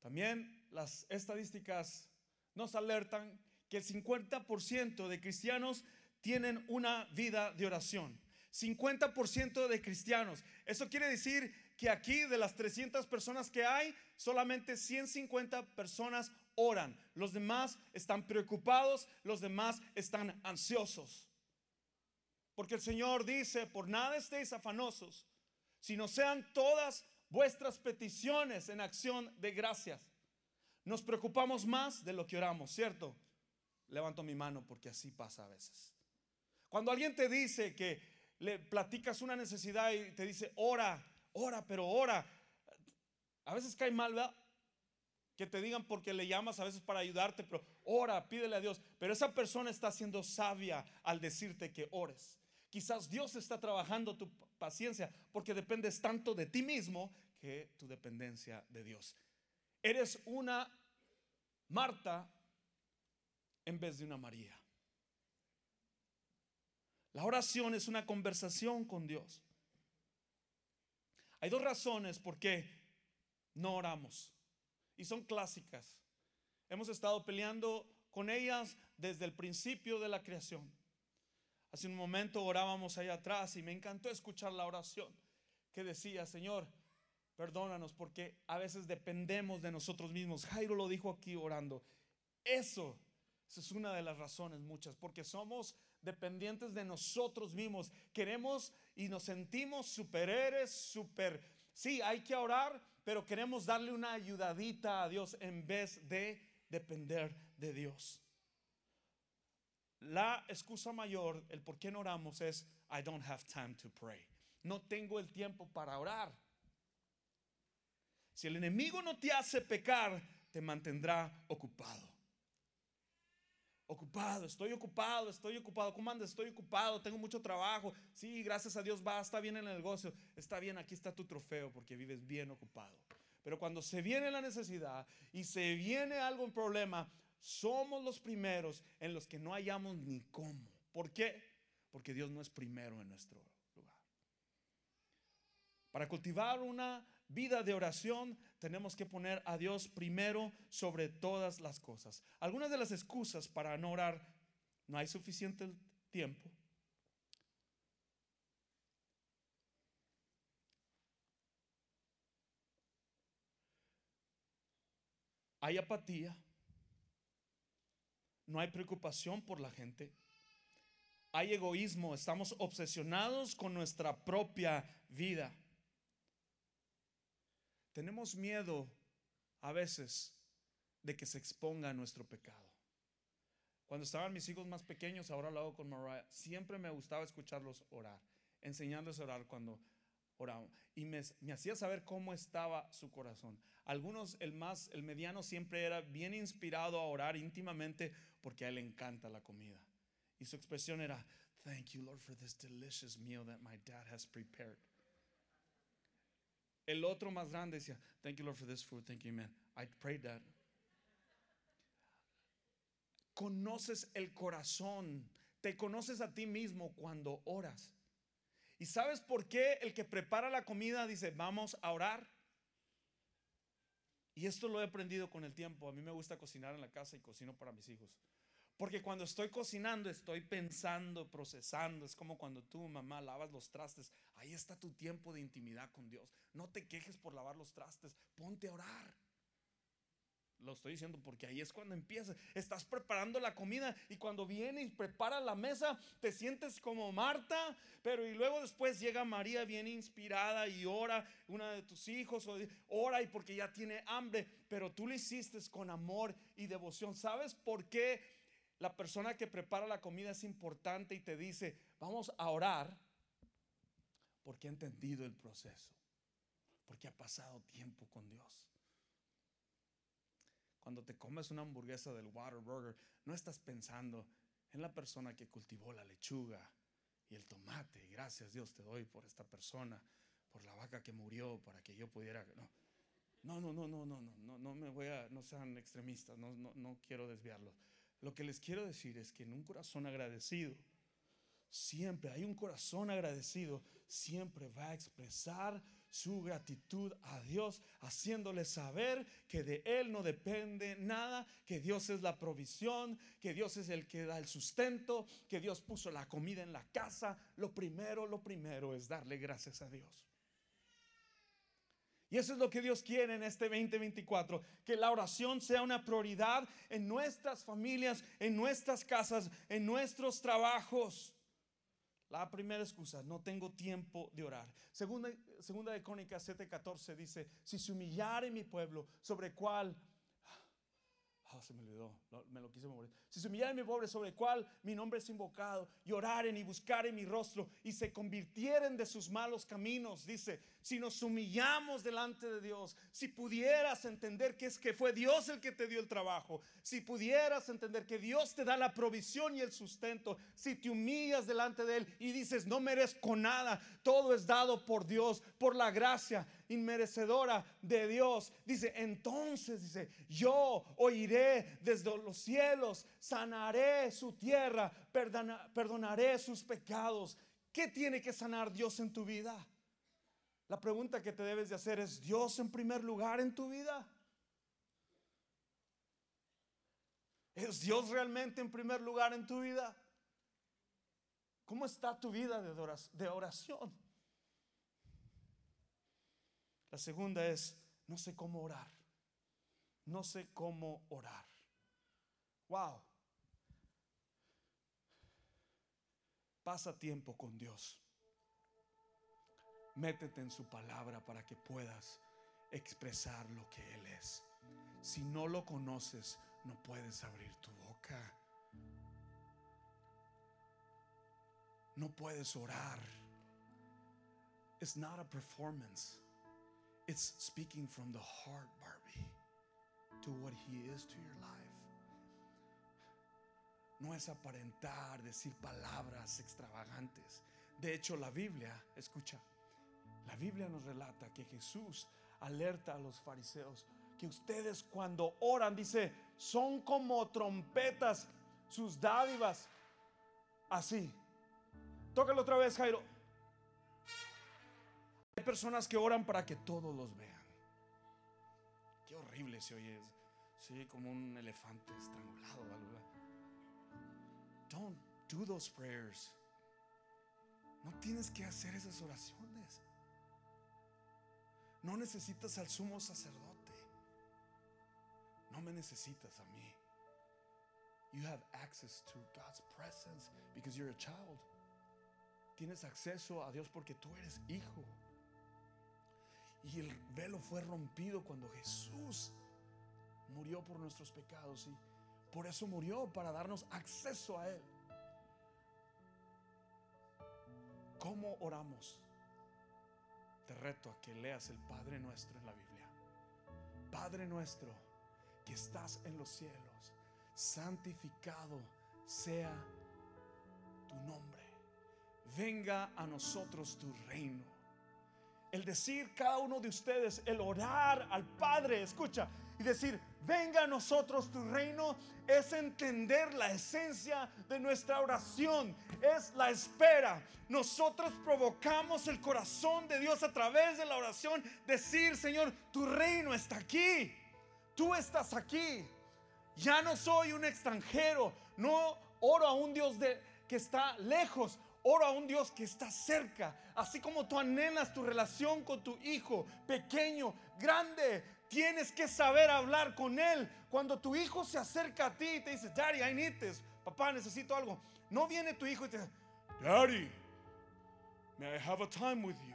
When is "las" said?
0.72-1.06, 12.38-12.54, 94.02-94.18, 151.60-151.80, 152.78-152.90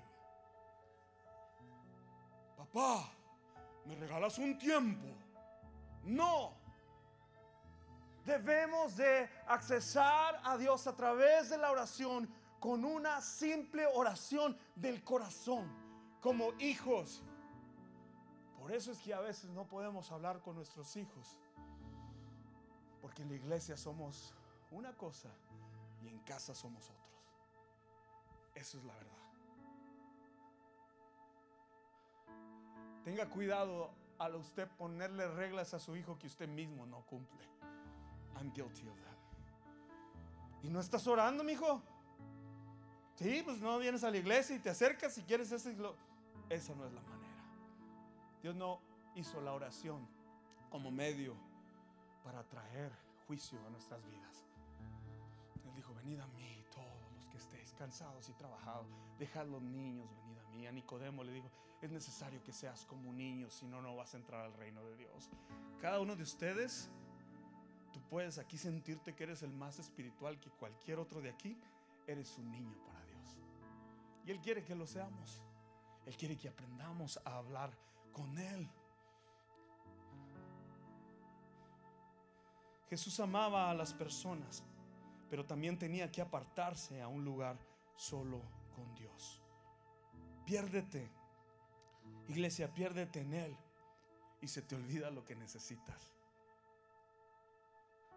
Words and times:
Papá, 2.58 3.10
¿me 3.86 3.96
regalas 3.96 4.38
un 4.38 4.58
tiempo? 4.58 5.08
No. 6.04 6.63
Debemos 8.26 8.96
de 8.96 9.30
accesar 9.48 10.40
a 10.44 10.58
Dios 10.58 10.88
a 10.88 10.96
través 10.96 11.50
de 11.50 11.58
la 11.58 11.72
oración 11.72 12.30
con 12.60 12.86
una 12.86 13.20
simple 13.20 13.86
oración 13.86 14.58
del 14.76 15.04
corazón, 15.04 15.70
como 16.22 16.54
hijos. 16.60 17.22
Por 18.58 18.72
eso 18.72 18.94
es 18.94 19.00
que 19.00 19.14
a 19.14 19.20
veces 19.20 19.50
no 19.50 19.68
podemos 19.68 20.10
hablar 20.14 20.40
con 20.40 20.56
nuestros 20.56 20.96
hijos, 20.96 21.38
porque 23.02 23.24
en 23.24 23.30
la 23.30 23.36
iglesia 23.36 23.76
somos 23.76 24.34
una 24.72 24.94
cosa 24.94 25.30
y 26.02 26.08
en 26.08 26.20
casa 26.20 26.56
somos 26.56 26.90
otros. 26.90 27.04
Eso 28.56 28.78
es 28.78 28.86
la 28.86 28.96
verdad. 28.96 29.12
Tenga 33.04 33.30
cuidado 33.30 33.92
al 34.18 34.36
usted 34.36 34.70
ponerle 34.78 35.28
reglas 35.28 35.74
a 35.74 35.80
su 35.80 35.98
hijo 35.98 36.18
que 36.18 36.28
usted 36.28 36.48
mismo 36.48 36.86
no 36.86 37.02
cumple. 37.06 37.50
I'm 38.36 38.52
guilty 38.54 38.88
of 38.88 39.00
that. 39.02 39.14
¿Y 40.64 40.70
no 40.70 40.80
estás 40.80 41.06
orando, 41.08 41.44
mi 41.44 41.54
hijo? 41.54 41.82
Sí, 43.16 43.42
pues 43.44 43.60
no 43.60 43.78
vienes 43.80 44.04
a 44.04 44.10
la 44.10 44.18
iglesia 44.18 44.56
y 44.56 44.60
te 44.60 44.70
acercas 44.70 45.14
si 45.14 45.24
quieres 45.24 45.52
ese. 45.52 45.76
Esa 46.50 46.76
no 46.76 46.86
es 46.86 46.94
la 46.94 47.02
manera. 47.02 47.44
Dios 48.42 48.56
no 48.56 48.80
hizo 49.16 49.42
la 49.42 49.54
oración 49.54 50.08
como 50.70 50.92
medio 50.92 51.36
para 52.24 52.44
traer 52.44 52.92
juicio 53.28 53.60
a 53.66 53.70
nuestras 53.70 54.04
vidas. 54.06 54.46
Él 55.66 55.74
dijo, 55.76 55.94
venid 55.94 56.20
a 56.20 56.28
mí 56.28 56.64
todos 56.74 57.12
los 57.16 57.28
que 57.28 57.38
estéis 57.38 57.74
cansados 57.74 58.28
y 58.30 58.34
trabajados, 58.34 58.88
dejad 59.20 59.46
los 59.46 59.62
niños, 59.62 60.10
venid 60.18 60.38
a 60.38 60.50
mí. 60.50 60.68
A 60.68 60.72
Nicodemo 60.72 61.24
le 61.24 61.34
dijo, 61.34 61.52
es 61.82 61.92
necesario 61.92 62.42
que 62.44 62.52
seas 62.52 62.86
como 62.86 63.10
un 63.10 63.18
niño, 63.18 63.50
si 63.50 63.68
no, 63.68 63.82
no 63.82 63.96
vas 63.96 64.14
a 64.14 64.18
entrar 64.18 64.42
al 64.42 64.54
reino 64.54 64.84
de 64.84 64.96
Dios. 64.96 65.30
Cada 65.82 66.00
uno 66.00 66.16
de 66.16 66.24
ustedes 66.24 66.90
puedes 68.14 68.38
aquí 68.38 68.60
sentirte 68.60 69.16
que 69.16 69.24
eres 69.24 69.42
el 69.42 69.52
más 69.52 69.80
espiritual 69.80 70.40
que 70.40 70.52
cualquier 70.52 71.00
otro 71.00 71.20
de 71.20 71.32
aquí. 71.32 71.58
Eres 72.06 72.38
un 72.38 72.52
niño 72.52 72.78
para 72.86 73.04
Dios. 73.06 73.40
Y 74.24 74.30
Él 74.30 74.40
quiere 74.40 74.64
que 74.64 74.76
lo 74.76 74.86
seamos. 74.86 75.42
Él 76.06 76.16
quiere 76.16 76.38
que 76.38 76.48
aprendamos 76.48 77.20
a 77.26 77.38
hablar 77.38 77.72
con 78.12 78.38
Él. 78.38 78.70
Jesús 82.88 83.20
amaba 83.20 83.72
a 83.72 83.74
las 83.74 83.96
personas, 83.96 84.64
pero 85.28 85.44
también 85.44 85.80
tenía 85.80 86.12
que 86.12 86.22
apartarse 86.22 87.02
a 87.02 87.08
un 87.08 87.26
lugar 87.26 87.58
solo 87.96 88.44
con 88.76 88.94
Dios. 88.94 89.42
Piérdete, 90.46 91.10
iglesia, 92.28 92.72
piérdete 92.72 93.22
en 93.22 93.34
Él 93.34 93.58
y 94.40 94.48
se 94.50 94.62
te 94.62 94.76
olvida 94.76 95.10
lo 95.10 95.26
que 95.26 95.36
necesitas 95.36 96.14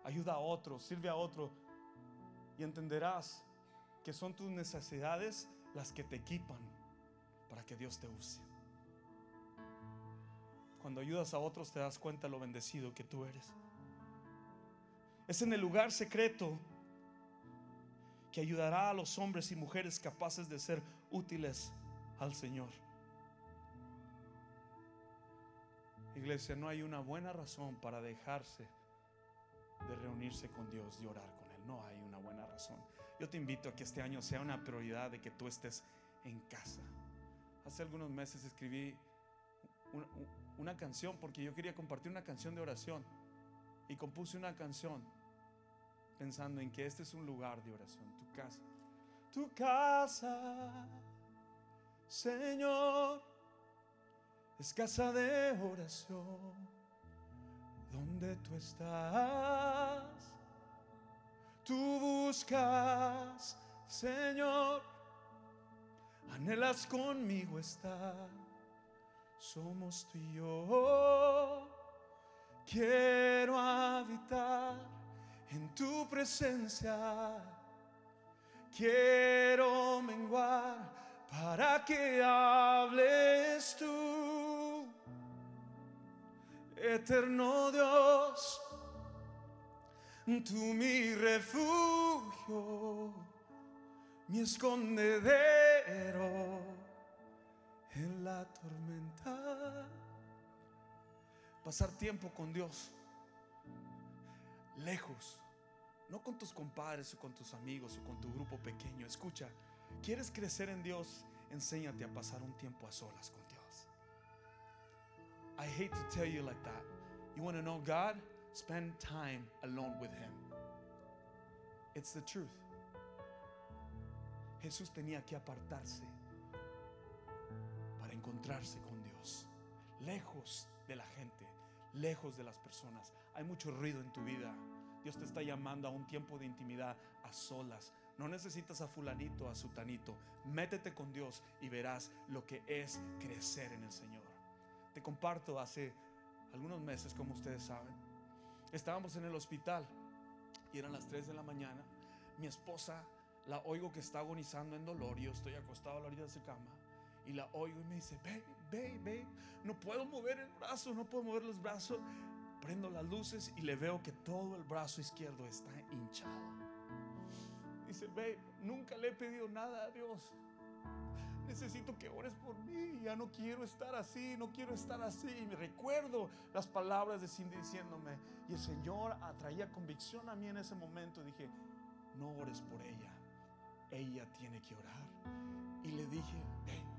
ayuda 0.07 0.35
a 0.35 0.38
otro, 0.38 0.79
sirve 0.79 1.09
a 1.09 1.16
otro 1.16 1.51
y 2.57 2.62
entenderás 2.62 3.42
que 4.05 4.12
son 4.12 4.35
tus 4.35 4.49
necesidades 4.49 5.49
las 5.75 5.92
que 5.92 6.05
te 6.05 6.14
equipan 6.14 6.61
para 7.51 7.64
que 7.66 7.75
Dios 7.75 7.99
te 7.99 8.07
use. 8.07 8.40
Cuando 10.81 11.01
ayudas 11.01 11.35
a 11.35 11.38
otros 11.38 11.73
te 11.73 11.81
das 11.81 11.99
cuenta 11.99 12.29
lo 12.29 12.38
bendecido 12.38 12.95
que 12.95 13.03
tú 13.03 13.25
eres. 13.25 13.53
Es 15.27 15.42
en 15.42 15.52
el 15.52 15.61
lugar 15.61 15.90
secreto 15.90 16.57
que 18.31 18.40
ayudará 18.40 18.90
a 18.90 18.94
los 18.94 19.19
hombres 19.19 19.50
y 19.50 19.57
mujeres 19.57 19.98
capaces 19.98 20.48
de 20.48 20.61
ser 20.61 20.81
útiles 21.11 21.73
al 22.21 22.33
Señor. 22.33 22.69
Iglesia, 26.15 26.54
no 26.54 26.69
hay 26.69 26.83
una 26.83 27.00
buena 27.00 27.33
razón 27.33 27.75
para 27.75 28.00
dejarse 28.00 28.69
de 29.88 29.94
reunirse 29.96 30.50
con 30.50 30.70
Dios 30.70 30.98
y 31.00 31.06
orar 31.06 31.31
con 31.37 31.50
Él. 31.50 31.66
No 31.66 31.85
hay 31.85 31.98
una 32.00 32.18
buena 32.18 32.46
razón. 32.46 32.79
Yo 33.18 33.29
te 33.29 33.37
invito 33.37 33.68
a 33.68 33.74
que 33.74 33.85
este 33.85 34.02
año 34.02 34.20
sea 34.20 34.40
una 34.40 34.62
prioridad 34.62 35.10
de 35.10 35.20
que 35.20 35.31
tú 35.31 35.48
estés 35.48 35.85
en 36.24 36.40
casa. 36.40 36.81
Hace 37.64 37.83
algunos 37.83 38.10
meses 38.10 38.44
escribí 38.44 38.96
una, 40.58 40.77
canción 40.77 41.16
porque 41.18 41.42
yo 41.42 41.54
quería 41.54 41.74
compartir 41.74 42.10
una 42.10 42.22
canción 42.22 42.54
de 42.54 42.60
oración 42.60 43.04
y 43.88 43.96
compuse 43.96 44.37
una 44.37 44.54
canción 44.54 45.02
pensando 46.18 46.60
en 46.60 46.70
que 46.70 46.87
este 46.87 47.02
es 47.02 47.14
un 47.14 47.24
lugar 47.24 47.62
de 47.62 47.72
oración, 47.72 48.04
tu 48.18 48.33
casa. 48.33 48.60
Tu 49.33 49.50
casa, 49.50 50.88
Señor, 52.06 53.22
es 54.58 54.72
casa 54.72 55.12
de 55.12 55.52
oración 55.60 56.75
donde 57.97 58.37
tú 58.37 58.57
estás. 58.57 60.03
Tú 61.65 61.99
buscas, 61.99 63.57
Señor, 63.88 64.83
anhelas 66.33 66.87
conmigo 66.87 67.59
estar. 67.59 68.29
Somos 69.38 70.07
tú 70.11 70.19
y 70.19 70.35
yo. 70.35 71.69
Quiero 72.71 73.59
habitar 73.59 74.77
en 75.51 75.75
tu 75.75 76.09
presencia. 76.09 76.97
Quiero 78.77 80.03
menguar 80.03 80.77
para 81.31 81.85
que 81.85 82.23
hables 82.23 83.77
tú 83.77 84.06
eterno 86.95 87.71
Dios, 87.71 88.61
tú 90.45 90.75
mi 90.75 91.15
refugio, 91.15 93.13
mi 94.29 94.41
escondedero 94.41 95.17
en 97.95 98.25
la 98.25 98.45
tormenta. 98.45 99.87
Pasar 101.65 101.91
tiempo 101.93 102.31
con 102.31 102.53
Dios, 102.53 102.91
lejos, 104.79 105.39
no 106.09 106.23
con 106.23 106.39
tus 106.39 106.53
compadres 106.53 107.13
o 107.15 107.19
con 107.19 107.35
tus 107.35 107.55
amigos 107.55 107.99
o 108.01 108.05
con 108.05 108.21
tu 108.21 108.33
grupo 108.33 108.57
pequeño. 108.59 109.07
Escucha, 109.07 109.49
¿quieres 110.03 110.31
crecer 110.31 110.69
en 110.69 110.83
Dios? 110.83 111.25
Enséñate 111.51 112.05
a 112.05 112.09
pasar 112.09 112.43
un 112.43 112.57
tiempo 112.57 112.87
a 112.87 112.93
solas 112.93 113.31
con 113.31 113.46
I 115.59 115.65
hate 115.65 115.92
to 115.92 116.17
tell 116.17 116.27
you 116.27 116.42
like 116.42 116.63
that. 116.65 116.83
You 117.37 117.42
want 117.42 117.57
to 117.57 117.63
know 117.63 117.81
God? 117.85 118.17
Spend 118.52 118.98
time 118.98 119.44
alone 119.65 119.94
with 120.00 120.11
Him. 120.13 120.33
It's 121.94 122.13
the 122.13 122.21
truth. 122.23 122.57
Jesús 124.63 124.90
tenía 124.90 125.25
que 125.25 125.37
apartarse 125.37 126.02
para 128.00 128.13
encontrarse 128.13 128.79
con 128.81 129.02
Dios, 129.02 129.46
lejos 130.04 130.67
de 130.88 130.96
la 130.96 131.07
gente, 131.17 131.46
lejos 131.94 132.37
de 132.37 132.44
las 132.44 132.59
personas. 132.59 133.13
Hay 133.35 133.44
mucho 133.44 133.71
ruido 133.71 134.00
en 134.00 134.13
tu 134.13 134.23
vida. 134.25 134.52
Dios 135.02 135.17
te 135.17 135.25
está 135.25 135.42
llamando 135.42 135.88
a 135.88 135.90
un 135.90 136.07
tiempo 136.07 136.38
de 136.38 136.46
intimidad 136.46 136.96
a 137.25 137.33
solas. 137.33 137.92
No 138.19 138.29
necesitas 138.29 138.81
a 138.81 138.88
fulanito, 138.88 139.48
a 139.48 139.54
sutanito. 139.54 140.17
Métete 140.46 140.92
con 140.92 141.13
Dios 141.13 141.42
y 141.61 141.69
verás 141.69 142.11
lo 142.29 142.44
que 142.46 142.63
es 142.67 143.00
crecer 143.21 143.73
en 143.73 143.85
el 143.85 143.92
Señor. 143.92 144.25
Te 144.97 145.03
comparto 145.03 145.61
hace 145.61 145.92
algunos 146.55 146.81
meses, 146.81 147.13
como 147.13 147.35
ustedes 147.35 147.63
saben, 147.63 147.94
estábamos 148.73 149.15
en 149.17 149.27
el 149.27 149.35
hospital 149.35 149.87
y 150.73 150.79
eran 150.79 150.94
las 150.94 151.07
3 151.07 151.27
de 151.27 151.35
la 151.35 151.42
mañana. 151.42 151.83
Mi 152.38 152.47
esposa 152.47 153.05
la 153.47 153.59
oigo 153.67 153.92
que 153.92 154.01
está 154.01 154.21
agonizando 154.21 154.75
en 154.75 154.87
dolor 154.87 155.19
yo 155.19 155.33
estoy 155.33 155.53
acostado 155.53 155.99
a 155.99 156.01
la 156.01 156.07
orilla 156.07 156.23
de 156.23 156.31
su 156.31 156.42
cama 156.44 156.65
y 157.27 157.35
la 157.35 157.47
oigo 157.53 157.79
y 157.79 157.85
me 157.85 157.97
dice, 157.97 158.19
ve, 158.25 158.42
ve, 158.71 158.99
ve, 159.05 159.27
no 159.65 159.79
puedo 159.79 160.07
mover 160.07 160.38
el 160.38 160.49
brazo, 160.59 160.94
no 160.94 161.05
puedo 161.05 161.25
mover 161.25 161.42
los 161.42 161.61
brazos. 161.61 162.01
Prendo 162.63 162.88
las 162.88 163.05
luces 163.05 163.53
y 163.55 163.61
le 163.61 163.77
veo 163.77 164.03
que 164.03 164.13
todo 164.13 164.57
el 164.57 164.63
brazo 164.63 165.03
izquierdo 165.03 165.44
está 165.44 165.73
hinchado. 165.92 166.33
Dice, 167.87 168.07
ve, 168.17 168.38
nunca 168.63 168.97
le 168.97 169.09
he 169.09 169.13
pedido 169.13 169.47
nada 169.47 169.85
a 169.85 169.90
Dios 169.90 170.33
necesito 171.47 171.97
que 171.99 172.09
ores 172.09 172.35
por 172.44 172.57
mí, 172.65 172.99
ya 173.03 173.17
no 173.17 173.31
quiero 173.31 173.65
estar 173.65 173.94
así, 173.94 174.37
no 174.38 174.51
quiero 174.53 174.75
estar 174.75 175.01
así. 175.03 175.29
Y 175.29 175.47
me 175.47 175.57
recuerdo 175.57 176.29
las 176.53 176.67
palabras 176.67 177.21
de 177.21 177.29
Cindy 177.29 177.57
diciéndome, 177.57 178.19
y 178.49 178.55
el 178.55 178.59
Señor 178.59 179.13
atraía 179.23 179.69
convicción 179.71 180.29
a 180.29 180.35
mí 180.35 180.49
en 180.49 180.59
ese 180.59 180.75
momento. 180.75 181.23
Dije, 181.23 181.49
no 182.19 182.31
ores 182.42 182.63
por 182.63 182.81
ella, 182.83 183.11
ella 183.90 184.27
tiene 184.38 184.61
que 184.61 184.75
orar. 184.75 185.03
Y 185.83 185.92
le 185.92 186.07
dije, 186.07 186.42
ven 186.67 186.96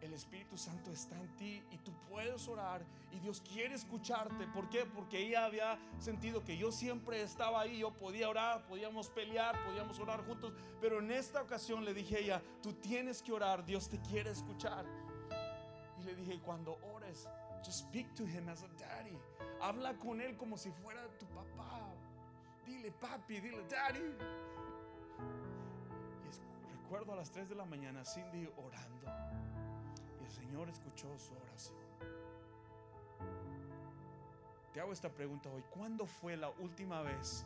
el 0.00 0.12
Espíritu 0.12 0.56
Santo 0.58 0.90
está 0.90 1.16
en 1.16 1.28
ti 1.36 1.62
y 1.70 1.78
tú 1.78 1.92
puedes 2.08 2.46
orar 2.48 2.84
y 3.12 3.18
Dios 3.18 3.40
quiere 3.40 3.74
escucharte. 3.74 4.46
¿Por 4.48 4.68
qué? 4.68 4.84
Porque 4.84 5.18
ella 5.18 5.46
había 5.46 5.78
sentido 5.98 6.44
que 6.44 6.56
yo 6.56 6.70
siempre 6.70 7.22
estaba 7.22 7.62
ahí, 7.62 7.78
yo 7.78 7.92
podía 7.92 8.28
orar, 8.28 8.66
podíamos 8.66 9.08
pelear, 9.08 9.62
podíamos 9.64 9.98
orar 9.98 10.24
juntos, 10.26 10.52
pero 10.80 10.98
en 10.98 11.10
esta 11.10 11.42
ocasión 11.42 11.84
le 11.84 11.94
dije 11.94 12.16
a 12.16 12.18
ella, 12.18 12.42
tú 12.62 12.74
tienes 12.74 13.22
que 13.22 13.32
orar, 13.32 13.64
Dios 13.64 13.88
te 13.88 14.00
quiere 14.00 14.30
escuchar. 14.30 14.84
Y 15.98 16.04
le 16.04 16.14
dije, 16.14 16.38
cuando 16.40 16.78
ores, 16.94 17.26
just 17.64 17.86
speak 17.86 18.14
to 18.14 18.24
him 18.24 18.48
as 18.48 18.62
a 18.62 18.68
daddy. 18.78 19.18
Habla 19.60 19.94
con 19.94 20.20
él 20.20 20.36
como 20.36 20.58
si 20.58 20.70
fuera 20.70 21.02
tu 21.18 21.26
papá. 21.26 21.94
Dile 22.66 22.92
papi, 22.92 23.40
dile 23.40 23.64
daddy. 23.68 24.14
Y 26.68 26.82
recuerdo 26.82 27.14
a 27.14 27.16
las 27.16 27.30
3 27.30 27.48
de 27.48 27.54
la 27.54 27.64
mañana 27.64 28.04
Cindy 28.04 28.46
orando 28.56 29.65
Señor 30.46 30.68
escuchó 30.68 31.08
su 31.18 31.34
oración. 31.34 31.76
Te 34.72 34.80
hago 34.80 34.92
esta 34.92 35.08
pregunta 35.08 35.50
hoy. 35.50 35.64
¿Cuándo 35.70 36.06
fue 36.06 36.36
la 36.36 36.50
última 36.60 37.02
vez 37.02 37.44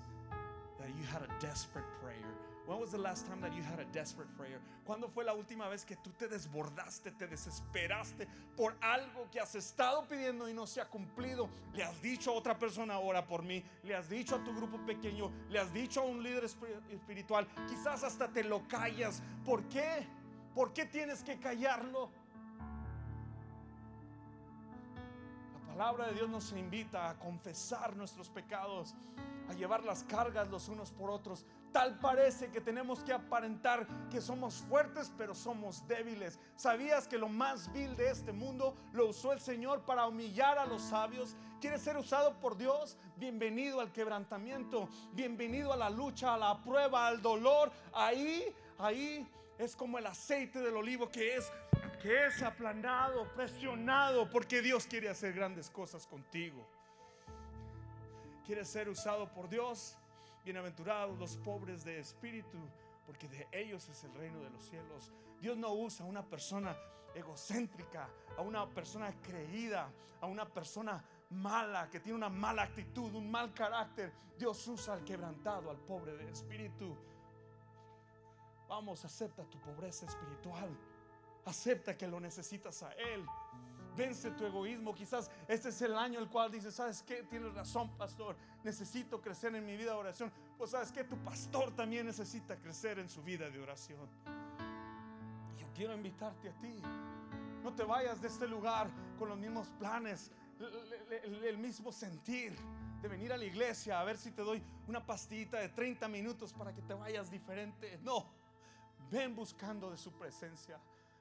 that 0.79 0.89
you 0.89 1.05
had 1.11 1.23
a 1.23 1.39
desperate 1.41 1.89
prayer? 2.03 2.27
When 2.67 2.79
was 2.79 2.91
the 2.91 2.99
last 2.99 3.27
time 3.27 3.41
that 3.41 3.53
you 3.55 3.63
had 3.63 3.81
a 3.81 3.87
desperate 3.87 4.31
prayer? 4.37 4.61
¿Cuándo 4.85 5.09
fue 5.09 5.25
la 5.25 5.33
última 5.33 5.69
vez 5.69 5.85
que 5.85 5.97
tú 5.97 6.11
te 6.13 6.29
desbordaste, 6.29 7.13
te 7.13 7.27
desesperaste 7.27 8.29
por 8.55 8.77
algo 8.83 9.31
que 9.31 9.41
has 9.41 9.55
estado 9.55 10.07
pidiendo 10.07 10.49
y 10.49 10.53
no 10.53 10.67
se 10.67 10.83
ha 10.83 10.89
cumplido? 10.89 11.49
Le 11.73 11.83
has 11.83 12.03
dicho 12.03 12.33
a 12.33 12.35
otra 12.35 12.59
persona, 12.59 12.99
ora 12.99 13.27
por 13.27 13.43
mí. 13.43 13.65
Le 13.83 13.95
has 13.95 14.11
dicho 14.11 14.37
a 14.37 14.45
tu 14.45 14.55
grupo 14.55 14.79
pequeño. 14.85 15.33
Le 15.49 15.59
has 15.59 15.73
dicho 15.73 16.03
a 16.03 16.05
un 16.05 16.23
líder 16.23 16.45
espiritual. 16.45 17.49
Quizás 17.67 18.05
hasta 18.05 18.29
te 18.29 18.45
lo 18.45 18.69
callas. 18.69 19.23
¿Por 19.45 19.67
qué? 19.69 20.07
¿Por 20.55 20.73
qué 20.73 20.85
tienes 20.85 21.23
que 21.23 21.39
callarlo? 21.39 22.11
Palabra 25.71 26.09
de 26.09 26.15
Dios 26.15 26.29
nos 26.29 26.51
invita 26.53 27.09
a 27.09 27.19
confesar 27.19 27.97
nuestros 27.97 28.29
pecados, 28.29 28.93
a 29.49 29.55
llevar 29.55 29.85
las 29.85 30.03
cargas 30.03 30.49
los 30.49 30.69
unos 30.69 30.91
por 30.91 31.11
otros. 31.11 31.47
Tal 31.73 31.99
parece 32.01 32.51
que 32.51 32.61
tenemos 32.61 33.05
que 33.05 33.13
aparentar 33.13 33.87
que 34.11 34.21
somos 34.21 34.55
fuertes, 34.69 35.13
pero 35.17 35.33
somos 35.33 35.87
débiles. 35.87 36.41
¿Sabías 36.57 37.07
que 37.07 37.19
lo 37.19 37.29
más 37.29 37.73
vil 37.73 37.97
de 37.97 38.11
este 38.11 38.33
mundo 38.33 38.75
lo 38.93 39.09
usó 39.09 39.33
el 39.33 39.41
Señor 39.41 39.83
para 39.83 40.07
humillar 40.07 40.59
a 40.59 40.67
los 40.67 40.83
sabios? 40.83 41.37
¿Quieres 41.61 41.83
ser 41.83 41.97
usado 41.97 42.41
por 42.41 42.57
Dios? 42.57 42.97
Bienvenido 43.17 43.81
al 43.81 43.93
quebrantamiento, 43.93 44.89
bienvenido 45.13 45.73
a 45.73 45.77
la 45.77 45.89
lucha, 45.89 46.35
a 46.35 46.39
la 46.39 46.61
prueba, 46.65 47.07
al 47.07 47.23
dolor. 47.23 47.71
Ahí, 47.93 48.45
ahí 48.77 49.25
es 49.57 49.77
como 49.77 49.99
el 49.99 50.07
aceite 50.07 50.59
del 50.59 50.75
olivo 50.75 51.09
que 51.09 51.37
es 51.37 51.53
que 52.01 52.27
es 52.27 52.43
aplanado, 52.43 53.29
presionado, 53.35 54.29
porque 54.31 54.63
Dios 54.63 54.87
quiere 54.87 55.11
hacer 55.11 55.35
grandes 55.35 55.69
cosas 55.69 56.07
contigo. 56.07 56.67
¿Quieres 58.47 58.69
ser 58.69 58.89
usado 58.89 59.29
por 59.33 59.49
Dios? 59.49 59.97
Bienaventurados 60.43 61.19
los 61.19 61.37
pobres 61.37 61.85
de 61.85 62.01
espíritu, 62.01 62.59
porque 63.07 63.29
de 63.29 63.47
ellos 63.53 63.87
es 63.91 64.03
el 64.05 64.15
reino 64.15 64.41
de 64.41 64.49
los 64.49 64.65
cielos. 64.65 65.13
Dios 65.41 65.59
no 65.59 65.75
usa 65.75 66.07
a 66.07 66.09
una 66.09 66.25
persona 66.25 66.75
egocéntrica, 67.15 68.09
a 68.37 68.41
una 68.41 68.67
persona 68.67 69.13
creída, 69.21 69.91
a 70.23 70.27
una 70.27 70.47
persona 70.47 71.05
mala, 71.29 71.91
que 71.91 72.01
tiene 72.01 72.17
una 72.17 72.31
mala 72.31 72.63
actitud, 72.63 73.15
un 73.15 73.31
mal 73.31 73.53
carácter. 73.53 74.11
Dios 74.39 74.67
usa 74.69 74.95
al 74.95 75.05
quebrantado, 75.05 75.71
al 75.71 75.79
pobre 75.79 76.17
de 76.17 76.31
espíritu. 76.31 76.97
Vamos, 78.69 79.05
acepta 79.05 79.45
tu 79.45 79.61
pobreza 79.61 80.07
espiritual. 80.07 80.71
Acepta 81.45 81.97
que 81.97 82.07
lo 82.07 82.21
necesitas 82.21 82.83
a 82.83 82.93
Él. 82.93 83.25
Vence 83.97 84.31
tu 84.33 84.47
egoísmo. 84.47 84.95
Quizás 84.95 85.31
este 85.49 85.71
es 85.71 85.83
el 85.83 85.95
año 85.97 86.21
el 86.21 86.29
cual 86.29 86.51
dices, 86.51 86.75
¿sabes 86.75 87.03
qué? 87.03 87.23
Tienes 87.25 87.55
razón, 87.55 87.91
pastor. 87.97 88.37
Necesito 88.63 89.21
crecer 89.21 89.55
en 89.55 89.65
mi 89.65 89.77
vida 89.77 89.93
de 89.93 89.99
oración. 89.99 90.33
Pues 90.57 90.71
sabes 90.71 90.93
que 90.93 91.05
tu 91.05 91.17
pastor 91.19 91.75
también 91.75 92.07
necesita 92.07 92.57
crecer 92.57 92.99
en 92.99 93.09
su 93.09 93.23
vida 93.23 93.51
de 93.51 93.61
oración. 93.61 94.09
Yo 95.59 95.67
quiero 95.75 95.95
invitarte 95.95 96.49
a 96.49 96.53
ti. 96.61 96.81
No 97.63 97.75
te 97.75 97.85
vayas 97.85 98.21
de 98.23 98.29
este 98.29 98.47
lugar 98.47 98.89
con 99.19 99.29
los 99.29 99.39
mismos 99.39 99.69
planes, 99.79 100.31
el, 101.23 101.59
mismo 101.59 101.93
sentir 101.93 102.57
de 103.03 103.09
venir 103.09 103.33
a 103.33 103.37
la 103.37 103.45
iglesia 103.45 104.01
a 104.01 104.05
ver 104.05 104.17
si 104.17 104.31
te 104.31 104.43
doy 104.43 104.63
una 104.89 105.05
pastillita 105.05 105.59
de 105.59 105.69
30 105.69 106.09
minutos 106.09 106.53
para 106.53 106.75
que 106.75 106.83
te 106.83 106.95
vayas 106.95 107.31
diferente. 107.31 107.99
No, 108.03 108.27
ven 109.11 109.35
buscando 109.35 109.91
de 109.91 109.97
su 109.97 110.13
presencia. 110.13 110.79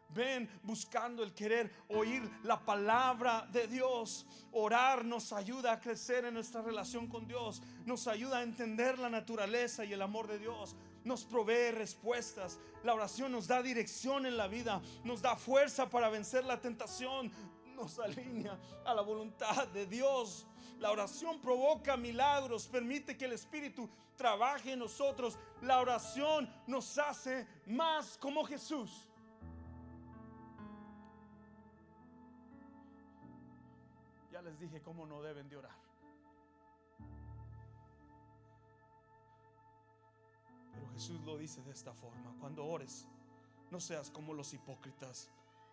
Ven 0.10 0.50
buscando 0.64 1.24
el 1.24 1.34
querer 1.34 1.72
oír 1.90 2.30
la 2.44 2.60
palabra 2.60 3.48
de 3.52 3.68
Dios. 3.68 4.26
Orar 4.52 5.06
nos 5.06 5.32
ayuda 5.34 5.74
a 5.74 5.80
crecer 5.80 6.26
en 6.26 6.34
nuestra 6.34 6.62
relación 6.62 7.08
con 7.08 7.28
Dios. 7.28 7.62
Nos 7.86 8.08
ayuda 8.08 8.40
a 8.40 8.44
entender 8.44 8.98
la 8.98 9.10
naturaleza 9.10 9.86
y 9.86 9.94
el 9.94 10.02
amor 10.02 10.28
de 10.28 10.40
Dios. 10.40 10.76
Nos 11.04 11.26
provee 11.26 11.72
respuestas. 11.72 12.60
La 12.84 12.94
oración 12.94 13.32
nos 13.32 13.48
da 13.48 13.62
dirección 13.62 14.26
en 14.26 14.38
la 14.38 14.48
vida. 14.48 14.82
Nos 15.04 15.22
da 15.22 15.36
fuerza 15.36 15.90
para 15.90 16.10
vencer 16.10 16.44
la 16.44 16.60
tentación 16.60 17.32
nos 17.80 17.98
alinea 17.98 18.60
a 18.86 18.94
la 18.94 19.02
voluntad 19.02 19.68
de 19.70 19.86
Dios. 19.86 20.46
La 20.80 20.92
oración 20.92 21.40
provoca 21.40 21.98
milagros, 21.98 22.68
permite 22.68 23.18
que 23.18 23.26
el 23.26 23.34
Espíritu 23.34 23.90
trabaje 24.16 24.74
en 24.74 24.80
nosotros. 24.80 25.38
La 25.62 25.80
oración 25.80 26.50
nos 26.68 26.98
hace 26.98 27.48
más 27.66 28.18
como 28.18 28.44
Jesús. 28.44 29.09
Les 34.50 34.60
dije 34.60 34.82
cómo 34.82 35.06
no 35.06 35.22
deben 35.22 35.48
de 35.50 35.58
orar. 35.58 35.78
Pero 40.74 40.90
Jesús 40.90 41.22
lo 41.22 41.38
dice 41.38 41.62
de 41.64 41.72
esta 41.72 41.94
forma, 41.94 42.36
cuando 42.40 42.66
ores, 42.66 43.08
no 43.72 43.80
seas 43.80 44.10
como 44.10 44.34
los 44.34 44.54
hipócritas 44.54 45.30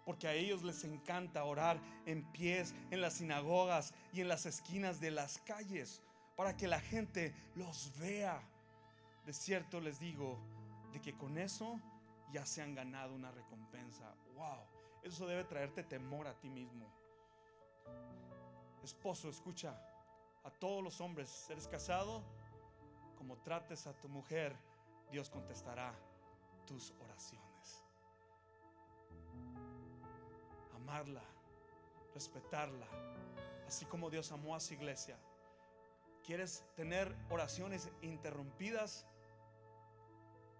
porque 0.06 0.28
a 0.28 0.34
ellos 0.34 0.62
les 0.62 0.84
encanta 0.84 1.42
orar 1.42 1.80
en 2.06 2.22
pies 2.30 2.76
en 2.92 3.00
las 3.00 3.14
sinagogas 3.14 3.92
y 4.12 4.20
en 4.20 4.28
las 4.28 4.46
esquinas 4.46 5.00
de 5.00 5.10
las 5.10 5.38
calles, 5.38 6.00
para 6.36 6.56
que 6.56 6.68
la 6.68 6.78
gente 6.78 7.34
los 7.56 7.92
vea. 7.98 8.40
De 9.26 9.32
cierto 9.32 9.80
les 9.80 9.98
digo, 9.98 10.38
de 10.92 11.00
que 11.00 11.16
con 11.16 11.38
eso 11.38 11.80
ya 12.32 12.46
se 12.46 12.62
han 12.62 12.76
ganado 12.76 13.16
una 13.16 13.32
recompensa. 13.32 14.14
Wow, 14.36 14.60
eso 15.02 15.26
debe 15.26 15.42
traerte 15.42 15.82
temor 15.82 16.28
a 16.28 16.38
ti 16.38 16.50
mismo. 16.50 16.86
Esposo, 18.86 19.28
escucha, 19.28 19.76
a 20.44 20.50
todos 20.50 20.80
los 20.80 21.00
hombres, 21.00 21.50
eres 21.50 21.66
casado, 21.66 22.22
como 23.18 23.36
trates 23.38 23.88
a 23.88 23.92
tu 23.94 24.08
mujer, 24.08 24.56
Dios 25.10 25.28
contestará 25.28 25.92
tus 26.66 26.92
oraciones. 27.00 27.46
amarla, 30.76 31.22
respetarla, 32.14 32.86
así 33.66 33.84
como 33.86 34.08
Dios 34.08 34.30
amó 34.30 34.54
a 34.54 34.60
su 34.60 34.74
iglesia. 34.74 35.18
¿Quieres 36.22 36.64
tener 36.76 37.12
oraciones 37.28 37.90
interrumpidas? 38.02 39.04